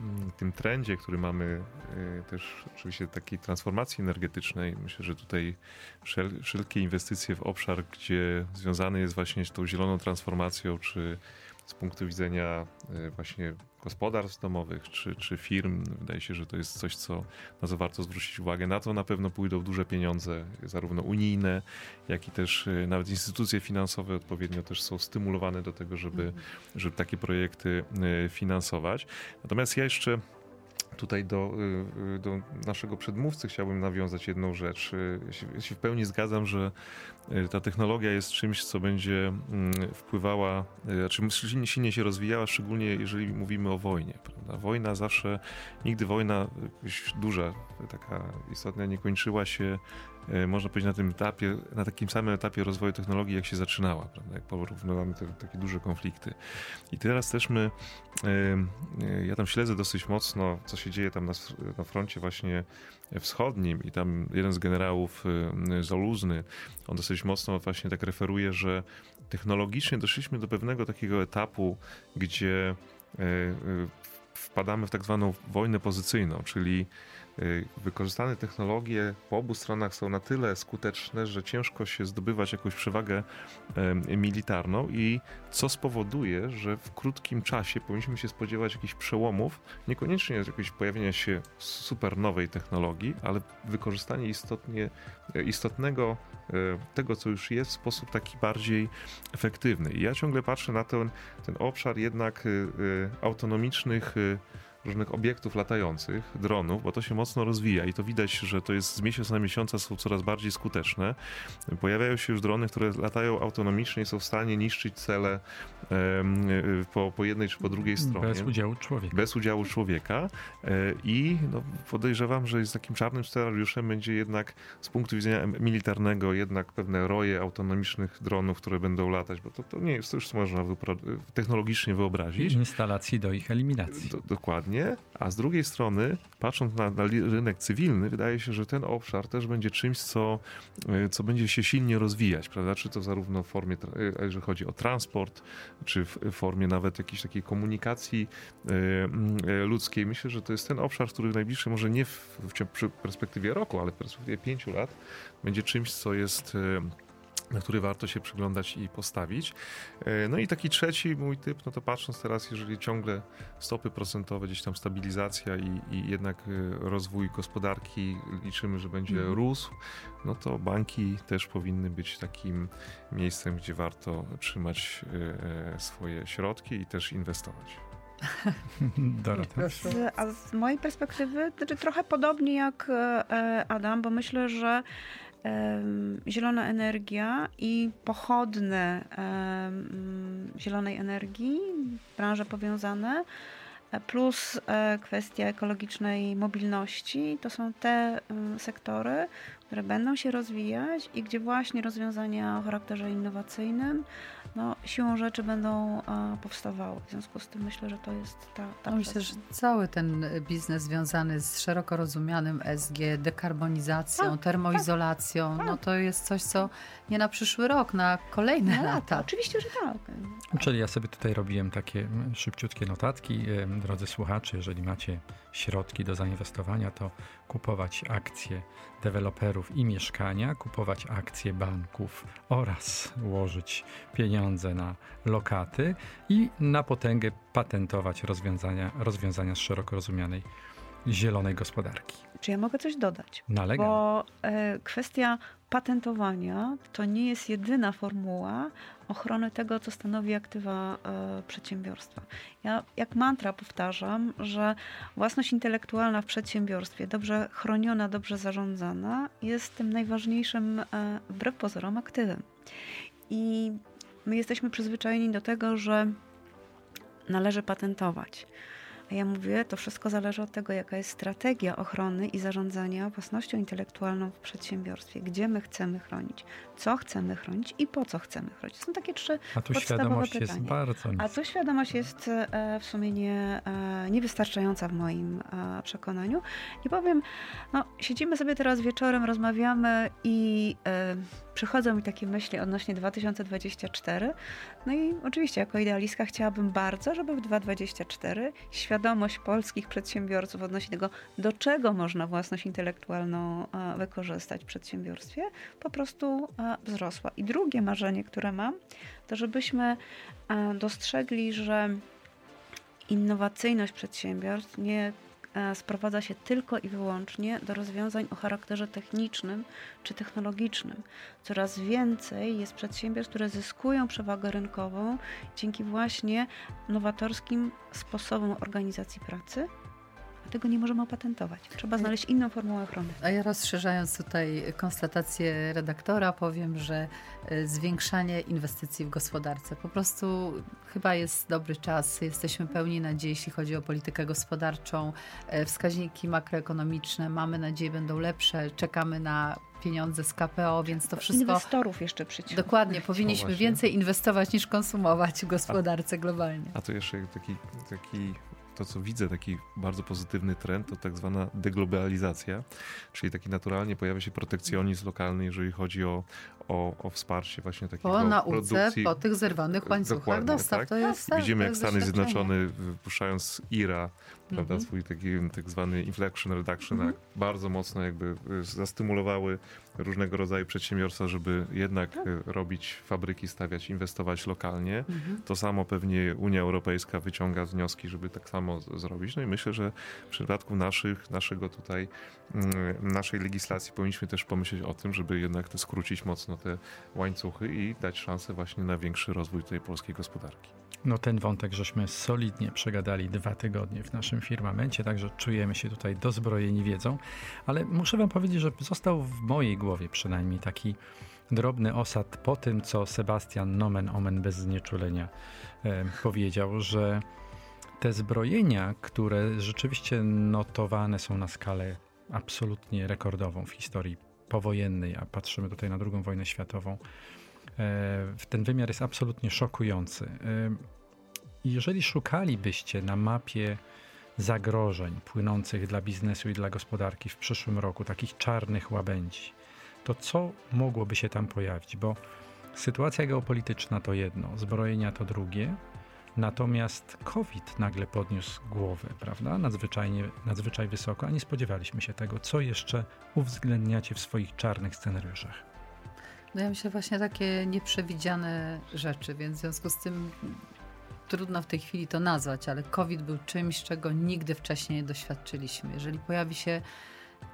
[0.01, 1.63] mm, tym trendzie, który mamy
[1.97, 5.57] y, też oczywiście takiej transformacji energetycznej, myślę, że tutaj
[6.43, 11.19] wszelkie inwestycje w obszar, gdzie związany jest właśnie z tą zieloną transformacją, czy
[11.71, 15.85] z punktu widzenia e, właśnie gospodarstw domowych czy, czy firm.
[15.99, 17.25] Wydaje się, że to jest coś, co,
[17.63, 18.67] na co warto zwrócić uwagę.
[18.67, 21.63] Na to na pewno pójdą duże pieniądze, zarówno unijne,
[22.09, 26.45] jak i też e, nawet instytucje finansowe odpowiednio też są stymulowane do tego, żeby, mhm.
[26.77, 27.85] żeby takie projekty
[28.25, 29.07] e, finansować.
[29.45, 30.19] Natomiast ja jeszcze
[31.01, 34.93] tutaj do, y, y, do naszego przedmówcy chciałbym nawiązać jedną rzecz.
[34.93, 35.21] Y,
[35.55, 36.71] ja się w pełni zgadzam, że
[37.51, 41.23] ta technologia jest czymś, co będzie mm, wpływała, znaczy
[41.65, 44.15] silnie się rozwijała, szczególnie jeżeli mówimy o wojnie.
[44.25, 44.57] Prawda?
[44.57, 45.41] Wojna zawsze,
[45.85, 46.49] nigdy wojna
[47.21, 47.55] duża,
[47.89, 48.23] taka
[48.53, 49.79] istotna nie kończyła się
[50.47, 54.35] można powiedzieć, na tym etapie, na takim samym etapie rozwoju technologii, jak się zaczynała, prawda?
[54.35, 56.35] jak porównywamy te, takie duże konflikty.
[56.93, 57.71] I teraz też my,
[58.25, 58.29] e,
[59.07, 61.33] e, ja tam śledzę dosyć mocno, co się dzieje tam na,
[61.79, 62.65] na froncie właśnie
[63.21, 65.25] wschodnim i tam jeden z generałów,
[65.81, 66.45] Zaluzny,
[66.87, 68.83] on dosyć mocno właśnie tak referuje, że
[69.29, 71.77] technologicznie doszliśmy do pewnego takiego etapu,
[72.17, 72.75] gdzie
[74.35, 76.87] wpadamy w tak zwaną wojnę pozycyjną, czyli
[77.77, 83.23] wykorzystane technologie po obu stronach są na tyle skuteczne, że ciężko się zdobywać jakąś przewagę
[84.17, 85.21] militarną i
[85.51, 91.43] co spowoduje, że w krótkim czasie powinniśmy się spodziewać jakichś przełomów, niekoniecznie jakiegoś pojawienia się
[91.59, 94.91] super nowej technologii, ale wykorzystanie istotnie,
[95.35, 96.17] e, istotnego
[96.51, 96.55] e,
[96.95, 98.89] tego, co już jest w sposób taki bardziej
[99.33, 99.93] efektywny.
[99.93, 101.11] I ja ciągle patrzę na ten,
[101.47, 102.51] ten obszar jednak e,
[103.25, 104.15] autonomicznych
[104.85, 108.97] różnych obiektów latających, dronów, bo to się mocno rozwija i to widać, że to jest
[108.97, 111.15] z miesiąca na miesiąca są coraz bardziej skuteczne.
[111.81, 115.41] Pojawiają się już drony, które latają autonomicznie i są w stanie niszczyć cele
[116.93, 118.29] po, po jednej czy po drugiej stronie.
[118.29, 119.17] Bez udziału człowieka.
[119.17, 120.29] Bez udziału człowieka
[121.05, 126.73] i no, podejrzewam, że z takim czarnym scenariuszem będzie jednak z punktu widzenia militarnego jednak
[126.73, 130.65] pewne roje autonomicznych dronów, które będą latać, bo to, to nie jest, to już można
[131.35, 132.53] technologicznie wyobrazić.
[132.53, 134.11] Instalacji do ich eliminacji.
[134.11, 134.70] Do, dokładnie,
[135.15, 139.47] a z drugiej strony, patrząc na, na, rynek cywilny, wydaje się, że ten obszar też
[139.47, 140.39] będzie czymś, co,
[140.89, 142.75] e, co będzie się silnie rozwijać, prawda?
[142.75, 143.77] Czy to zarówno w formie,
[144.21, 145.43] e, jeżeli chodzi o transport,
[145.85, 148.29] czy w formie nawet jakiejś takiej komunikacji
[149.47, 150.07] e, ludzkiej.
[150.07, 153.81] Myślę, że to jest ten obszar, który w najbliższym, może nie w, w perspektywie roku,
[153.81, 154.97] ale w perspektywie pięciu lat,
[155.45, 156.57] będzie czymś, co jest
[157.51, 159.55] na który warto się przyglądać i postawić.
[160.05, 163.23] E, no i taki trzeci mój typ, no to patrząc teraz, jeżeli ciągle
[163.59, 169.33] stopy procentowe, gdzieś tam stabilizacja i, i jednak e, rozwój gospodarki liczymy, że będzie mm.
[169.33, 169.71] rósł,
[170.25, 172.69] no to banki też powinny być takim
[173.13, 175.05] miejscem, gdzie warto trzymać
[175.75, 177.77] e, swoje środki i też inwestować.
[178.99, 179.69] Dorota.
[179.69, 182.91] Z, a z mojej perspektywy, znaczy trochę podobnie jak
[183.69, 184.83] Adam, bo myślę, że
[186.29, 189.05] zielona energia i pochodne
[190.61, 191.61] zielonej energii,
[192.17, 193.25] branże powiązane,
[193.93, 198.21] e, plus e, kwestia ekologicznej mobilności, to są te
[198.59, 199.29] sektory,
[199.67, 204.05] które będą się rozwijać i gdzie właśnie rozwiązania o charakterze innowacyjnym
[204.57, 206.03] no, siłą rzeczy będą
[206.43, 207.01] powstawały.
[207.07, 210.25] W związku z tym myślę, że to jest ta, ta no Myślę, że cały ten
[210.49, 216.69] biznes związany z szeroko rozumianym SG, dekarbonizacją, tak, termoizolacją, tak, no to jest coś, co
[217.11, 219.21] nie na przyszły rok, na kolejne no, lata.
[219.21, 219.97] Oczywiście, że tak.
[220.61, 223.47] Czyli ja sobie tutaj robiłem takie szybciutkie notatki.
[223.83, 225.21] Drodzy słuchacze, jeżeli macie
[225.53, 227.11] środki do zainwestowania, to
[227.49, 228.63] kupować akcje
[229.03, 234.95] deweloperów i mieszkania, kupować akcje banków oraz łożyć pieniądze na
[235.25, 235.95] lokaty
[236.29, 240.43] i na potęgę patentować rozwiązania, rozwiązania z szeroko rozumianej
[241.09, 242.17] zielonej gospodarki.
[242.41, 243.45] Czy ja mogę coś dodać?
[243.49, 243.87] Nalegam.
[243.87, 245.39] Bo e, kwestia
[245.71, 248.71] patentowania to nie jest jedyna formuła
[249.09, 252.23] ochrony tego, co stanowi aktywa e, przedsiębiorstwa.
[252.65, 254.75] Ja jak mantra powtarzam, że
[255.17, 260.85] własność intelektualna w przedsiębiorstwie, dobrze chroniona, dobrze zarządzana, jest tym najważniejszym, e,
[261.29, 262.43] wbrew pozorom, aktywem.
[263.31, 263.73] I
[264.27, 266.07] my jesteśmy przyzwyczajeni do tego, że
[267.29, 268.47] należy patentować.
[269.13, 273.59] A ja mówię, to wszystko zależy od tego, jaka jest strategia ochrony i zarządzania własnością
[273.59, 275.21] intelektualną w przedsiębiorstwie.
[275.21, 276.45] Gdzie my chcemy chronić,
[276.77, 278.77] co chcemy chronić i po co chcemy chronić.
[278.77, 280.53] Są takie trzy A tu podstawowe świadomość pytania.
[280.53, 281.25] jest bardzo niska.
[281.25, 286.43] A tu świadomość jest e, w sumie nie, e, niewystarczająca w moim e, przekonaniu.
[286.85, 287.23] I powiem,
[287.73, 290.77] no, siedzimy sobie teraz wieczorem, rozmawiamy i
[291.55, 294.33] przychodzą mi takie myśli odnośnie 2024.
[294.87, 301.11] No i oczywiście jako idealistka chciałabym bardzo, żeby w 2024 świadomość polskich przedsiębiorców odnośnie tego,
[301.39, 305.43] do czego można własność intelektualną e, wykorzystać w przedsiębiorstwie,
[305.81, 307.31] po prostu e, wzrosła.
[307.37, 308.75] I drugie marzenie, które mam,
[309.27, 309.97] to żebyśmy
[310.49, 311.89] e, dostrzegli, że
[313.09, 315.13] innowacyjność przedsiębiorstw nie
[315.75, 319.65] sprowadza się tylko i wyłącznie do rozwiązań o charakterze technicznym
[320.03, 321.03] czy technologicznym.
[321.43, 325.19] Coraz więcej jest przedsiębiorstw, które zyskują przewagę rynkową
[325.57, 326.47] dzięki właśnie
[326.89, 329.69] nowatorskim sposobom organizacji pracy,
[330.51, 331.61] tego nie możemy opatentować.
[331.77, 333.09] Trzeba znaleźć inną formułę ochrony.
[333.23, 337.09] A ja rozszerzając tutaj konstatację redaktora, powiem, że
[337.47, 339.77] e, zwiększanie inwestycji w gospodarce.
[339.77, 340.53] Po prostu
[340.87, 342.21] chyba jest dobry czas.
[342.21, 345.13] Jesteśmy pełni nadziei, jeśli chodzi o politykę gospodarczą.
[345.49, 348.71] E, wskaźniki makroekonomiczne, mamy nadzieję, będą lepsze.
[348.71, 351.41] Czekamy na pieniądze z KPO, więc to wszystko.
[351.41, 352.67] Inwestorów jeszcze przyciągnąć.
[352.67, 356.71] Dokładnie, powinniśmy więcej inwestować niż konsumować w gospodarce globalnie.
[356.75, 357.57] A to jeszcze taki,
[357.91, 358.35] taki
[358.81, 362.63] to, co widzę, taki bardzo pozytywny trend, to tak zwana deglobalizacja,
[363.13, 366.25] czyli taki naturalnie pojawia się protekcjonizm lokalny, jeżeli chodzi o,
[366.71, 369.05] o, o wsparcie właśnie takiego po nauce, produkcji.
[369.05, 370.81] po tych zerwanych łańcuchach dostaw.
[370.81, 370.89] Tak?
[370.89, 374.11] To jest, tak, Widzimy, jak Stany Zjednoczone wypuszczając IRA,
[374.49, 374.87] prawda, mm -hmm.
[374.87, 377.17] swój taki tak zwany inflation reduction, mm -hmm.
[377.37, 379.59] bardzo mocno jakby y, zastymulowały
[379.99, 382.27] różnego rodzaju przedsiębiorstwa, żeby jednak tak.
[382.27, 385.05] Y, robić fabryki, stawiać, inwestować lokalnie.
[385.09, 385.43] Mm -hmm.
[385.45, 389.37] To samo pewnie Unia Europejska wyciąga wnioski, żeby tak samo zrobić.
[389.37, 389.93] No i myślę, że
[390.27, 392.09] w przypadku naszych, naszego tutaj,
[392.55, 396.79] mm, naszej legislacji powinniśmy też pomyśleć o tym, żeby jednak te skrócić mocno te
[397.15, 400.71] łańcuchy i dać szansę właśnie na większy rozwój tej polskiej gospodarki.
[401.05, 406.17] No ten wątek żeśmy solidnie przegadali dwa tygodnie w naszym firmamencie, także czujemy się tutaj
[406.17, 407.19] dozbrojeni wiedzą,
[407.67, 410.95] ale muszę wam powiedzieć, że został w mojej głowie przynajmniej taki
[411.51, 415.29] drobny osad po tym, co Sebastian nomen omen bez znieczulenia
[415.85, 417.21] e, powiedział, że
[418.01, 421.97] te zbrojenia, które rzeczywiście notowane są na skalę
[422.33, 426.99] absolutnie rekordową w historii powojennej, a patrzymy tutaj na II wojnę światową,
[427.79, 430.25] e, ten wymiar jest absolutnie szokujący.
[430.25, 430.31] E,
[431.65, 433.77] jeżeli szukalibyście na mapie
[434.37, 439.53] zagrożeń płynących dla biznesu i dla gospodarki w przyszłym roku, takich czarnych łabędzi,
[440.05, 441.97] to co mogłoby się tam pojawić?
[441.97, 442.17] Bo
[442.75, 445.75] sytuacja geopolityczna to jedno, zbrojenia to drugie,
[446.37, 449.59] natomiast COVID nagle podniósł głowę, prawda?
[449.59, 452.39] Nadzwyczajnie, nadzwyczaj wysoko, a nie spodziewaliśmy się tego.
[452.39, 453.05] Co jeszcze
[453.35, 455.55] uwzględniacie w swoich czarnych scenariuszach?
[456.55, 460.31] No ja myślę właśnie takie nieprzewidziane rzeczy, więc w związku z tym
[461.29, 465.93] trudno w tej chwili to nazwać, ale COVID był czymś, czego nigdy wcześniej nie doświadczyliśmy.
[465.93, 466.83] Jeżeli pojawi się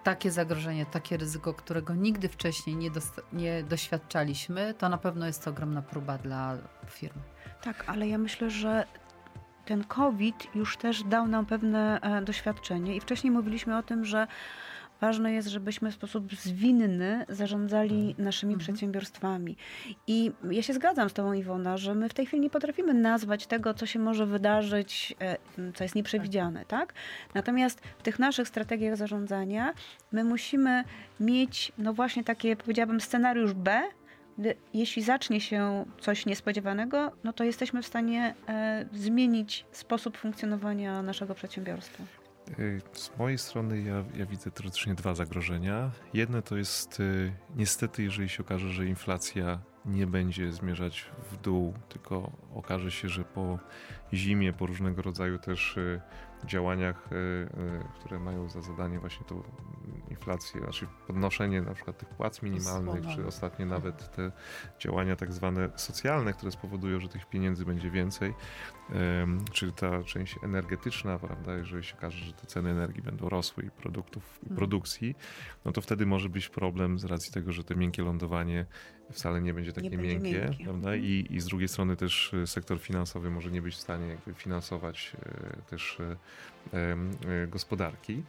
[0.05, 2.91] takie zagrożenie, takie ryzyko, którego nigdy wcześniej nie,
[3.33, 6.57] nie doświadczaliśmy, to na pewno jest to ogromna próba dla
[6.87, 7.21] firm.
[7.67, 8.87] Tak, ale ja myślę, że
[9.65, 14.27] ten COVID już też dał nam pewne e, doświadczenie i wcześniej mówiliśmy o tym, że
[15.01, 18.25] Ważne jest, żebyśmy w sposób zwinny zarządzali mhm.
[18.25, 18.61] naszymi mhm.
[18.61, 19.57] przedsiębiorstwami.
[20.07, 23.47] I ja się zgadzam z Tobą, Iwona, że my w tej chwili nie potrafimy nazwać
[23.47, 25.37] tego, co się może wydarzyć, e,
[25.75, 26.69] co jest nieprzewidziane, tak?
[26.69, 26.95] tak?
[27.35, 29.75] Natomiast w tych naszych strategiach zarządzania
[30.13, 30.85] my musimy
[31.21, 33.83] mieć, no właśnie takie, powiedziałabym, scenariusz B,
[34.75, 41.35] jeśli zacznie się coś niespodziewanego, no to jesteśmy w stanie e, zmienić sposób funkcjonowania naszego
[41.35, 42.05] przedsiębiorstwa.
[42.59, 45.91] Y, z mojej strony ja, ja widzę teoretycznie dwa zagrożenia.
[46.15, 51.75] Jedno to jest y, niestety, jeżeli się okaże, że inflacja nie będzie zmierzać w dół,
[51.89, 53.59] tylko okaże się, że po
[54.15, 56.01] zimie, po różnego rodzaju też y,
[56.45, 57.09] działaniach,
[57.95, 59.43] które mają za zadanie właśnie tą
[60.17, 64.33] inflację, znaczy podnoszenie na przykład tych płac minimalnych, czy ostatnie nawet te
[64.79, 68.35] działania tak zwane socjalne, które spowodują, że tych pieniędzy będzie więcej,
[69.53, 73.71] czy ta część energetyczna, prawda, jeżeli się okaże, że te ceny energii będą rosły i
[73.71, 74.57] produktów, i mhm.
[74.57, 75.15] produkcji,
[75.65, 78.67] no to wtedy może być problem z racji tego, że to miękkie lądowanie
[79.13, 81.05] wcale nie będzie takie nie miękkie, będzie miękkie, prawda, mhm.
[81.05, 85.17] I, i z drugiej strony też e, sektor finansowy może nie być w stanie finansować
[85.27, 88.23] e, też e, gospodarki.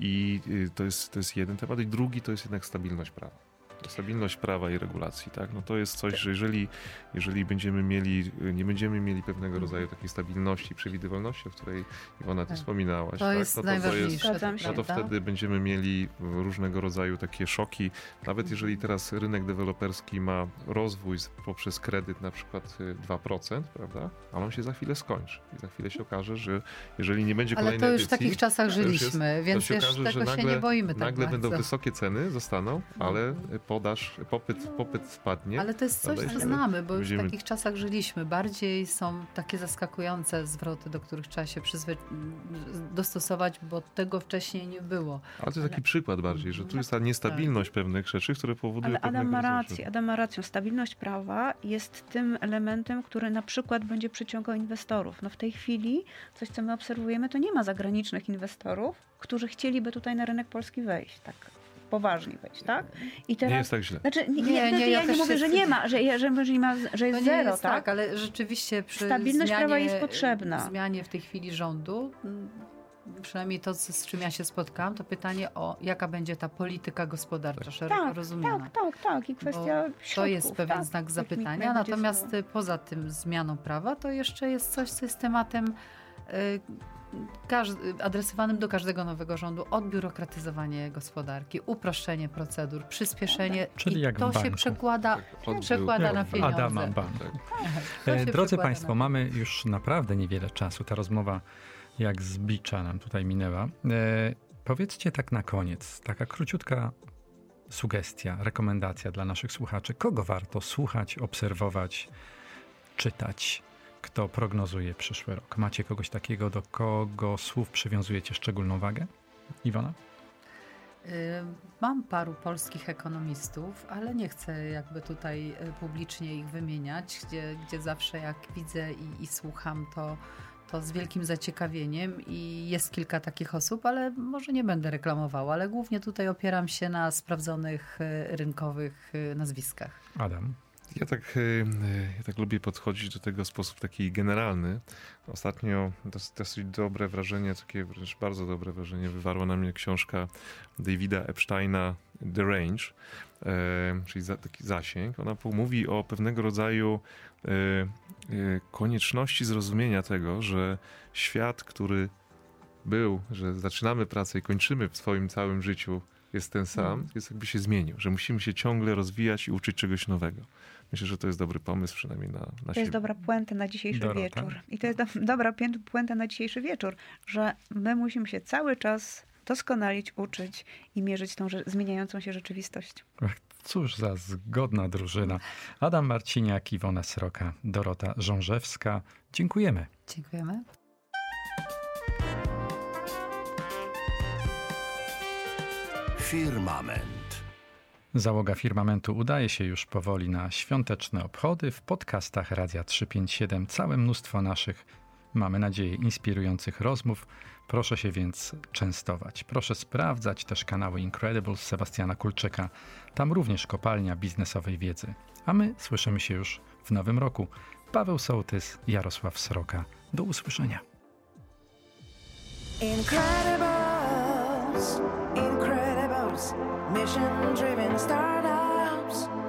[0.00, 0.40] I
[0.74, 1.80] to jest, to jest jeden temat.
[1.80, 3.49] I drugi to jest jednak stabilność prawa
[3.88, 5.52] stabilność prawa i regulacji, tak?
[5.52, 6.68] No to jest coś, że jeżeli,
[7.14, 11.84] jeżeli będziemy mieli, nie będziemy mieli pewnego rodzaju takiej stabilności, przewidywalności, o której
[12.20, 12.58] Iwona ty tak.
[12.58, 13.38] wspominałaś, to tak?
[13.38, 14.40] jest no to, najważniejsze.
[14.40, 17.90] To jest, no to wtedy będziemy mieli różnego rodzaju takie szoki.
[18.26, 18.50] Nawet mhm.
[18.50, 22.78] jeżeli teraz rynek deweloperski ma rozwój poprzez kredyt na przykład
[23.08, 24.10] 2%, y, prawda?
[24.32, 25.40] Ale on się za chwilę skończy.
[25.56, 26.62] I za chwilę się okaże, że
[26.98, 29.78] jeżeli nie będzie kolejnej Ale to już edycji, w takich czasach żyliśmy, jest, więc się
[29.78, 31.40] okaże, tego nagle, się nie boimy tak Nagle bardzo.
[31.40, 35.60] będą wysokie ceny, zostaną, ale mhm podaż, popyt, popyt spadnie.
[35.60, 38.24] Ale to jest coś, co znamy, bo już w takich czasach żyliśmy.
[38.24, 41.96] Bardziej są takie zaskakujące zwroty, do których trzeba się przyzwy...
[42.94, 45.20] dostosować, bo tego wcześniej nie było.
[45.38, 47.74] Ale to jest taki przykład bardziej, że tu jest ta niestabilność tak.
[47.74, 50.42] pewnych rzeczy, które powodują Ale Adam ma rację, Adam ma rację.
[50.42, 55.22] Stabilność prawa jest tym elementem, który na przykład będzie przyciągał inwestorów.
[55.22, 56.04] No w tej chwili
[56.34, 60.82] coś, co my obserwujemy, to nie ma zagranicznych inwestorów, którzy chcieliby tutaj na rynek polski
[60.82, 61.20] wejść.
[61.20, 61.59] Tak
[61.90, 62.86] poważnie wejść, tak?
[63.28, 64.00] I teraz, nie jest tak źle.
[64.00, 66.60] Znaczy, nie, nie, nie, nie ja, nie mówię, że nie ma, że, że, że, nie
[66.60, 67.72] ma, że jest zero, jest tak?
[67.72, 67.88] tak?
[67.88, 70.58] ale rzeczywiście przy Stabilność zmianie, prawa jest potrzebna.
[70.58, 72.12] zmianie w tej chwili rządu,
[73.22, 77.64] przynajmniej to, z czym ja się spotkałam, to pytanie o jaka będzie ta polityka gospodarcza,
[77.64, 77.74] tak.
[77.74, 78.70] szeroko tak, rozumiana.
[78.70, 79.30] Tak, tak, tak.
[79.30, 81.72] I kwestia środków, To jest pewien tak, znak zapytania.
[81.72, 85.74] Natomiast poza tym zmianą prawa, to jeszcze jest coś, co jest tematem
[86.34, 86.60] y,
[88.02, 94.50] adresowanym do każdego nowego rządu odbiurokratyzowanie gospodarki, uproszczenie procedur, przyspieszenie Czyli i jak to się
[94.50, 96.56] przekłada, tak, przekłada na pieniądze.
[96.56, 97.18] Adama Bank.
[98.04, 98.24] Tak.
[98.24, 100.84] Drodzy Państwo, mamy już naprawdę niewiele czasu.
[100.84, 101.40] Ta rozmowa
[101.98, 103.64] jak z bicza nam tutaj minęła.
[103.64, 103.68] E,
[104.64, 106.92] powiedzcie tak na koniec, taka króciutka
[107.70, 109.94] sugestia, rekomendacja dla naszych słuchaczy.
[109.94, 112.08] Kogo warto słuchać, obserwować,
[112.96, 113.62] czytać?
[114.02, 115.58] Kto prognozuje przyszły rok?
[115.58, 119.06] Macie kogoś takiego, do kogo słów przywiązujecie szczególną wagę?
[119.64, 119.92] Iwona?
[121.06, 121.10] Y,
[121.80, 127.82] mam paru polskich ekonomistów, ale nie chcę jakby tutaj y, publicznie ich wymieniać, gdzie, gdzie
[127.82, 130.16] zawsze jak widzę i, i słucham, to,
[130.70, 135.68] to z wielkim zaciekawieniem i jest kilka takich osób, ale może nie będę reklamowała, ale
[135.68, 140.00] głównie tutaj opieram się na sprawdzonych e, rynkowych nazwiskach.
[140.18, 140.54] Adam.
[140.96, 141.38] Ja tak,
[142.16, 144.80] ja tak lubię podchodzić do tego w sposób taki generalny.
[145.26, 145.92] Ostatnio
[146.36, 150.28] dosyć, dobre wrażenie, takie wręcz bardzo dobre wrażenie wywarła na mnie książka
[150.78, 151.94] Davida Epsteina
[152.34, 152.84] The Range,
[154.06, 155.20] czyli za, taki zasięg.
[155.20, 157.00] Ona mówi o pewnego rodzaju
[157.44, 157.86] e, e,
[158.72, 160.78] konieczności zrozumienia tego, że
[161.12, 162.08] świat, który
[162.84, 166.00] był, że zaczynamy pracę i kończymy w swoim całym życiu
[166.32, 167.08] jest ten sam, mhm.
[167.14, 170.42] jest jakby się zmienił, że musimy się ciągle rozwijać i uczyć czegoś nowego.
[170.92, 174.00] Myślę, że to jest dobry pomysł, przynajmniej na, na To jest dobra puenta na dzisiejszy
[174.00, 174.20] Dorota.
[174.20, 174.54] wieczór.
[174.68, 175.52] I to jest do, dobra
[175.90, 180.64] puenta na dzisiejszy wieczór, że my musimy się cały czas doskonalić, uczyć
[180.94, 183.04] i mierzyć tą zmieniającą się rzeczywistość.
[183.62, 185.40] Cóż za zgodna drużyna.
[185.80, 189.02] Adam Marciniak, Iwona Sroka, Dorota Żążewska.
[189.32, 189.86] Dziękujemy.
[190.08, 190.64] Dziękujemy.
[196.18, 197.19] Firmament.
[198.14, 201.70] Załoga firmamentu udaje się już powoli na świąteczne obchody.
[201.70, 204.86] W podcastach Radia 357 całe mnóstwo naszych,
[205.34, 207.26] mamy nadzieję, inspirujących rozmów.
[207.68, 209.44] Proszę się więc częstować.
[209.44, 212.70] Proszę sprawdzać też kanały Incredibles Sebastiana Kulczyka.
[213.14, 215.14] Tam również kopalnia biznesowej wiedzy.
[215.46, 217.46] A my słyszymy się już w nowym roku.
[217.92, 219.84] Paweł Sołtys, Jarosław Sroka.
[220.14, 220.80] Do usłyszenia.
[222.80, 225.00] Incredibles,
[225.34, 225.79] incredibles,
[226.92, 229.39] mission driven startups.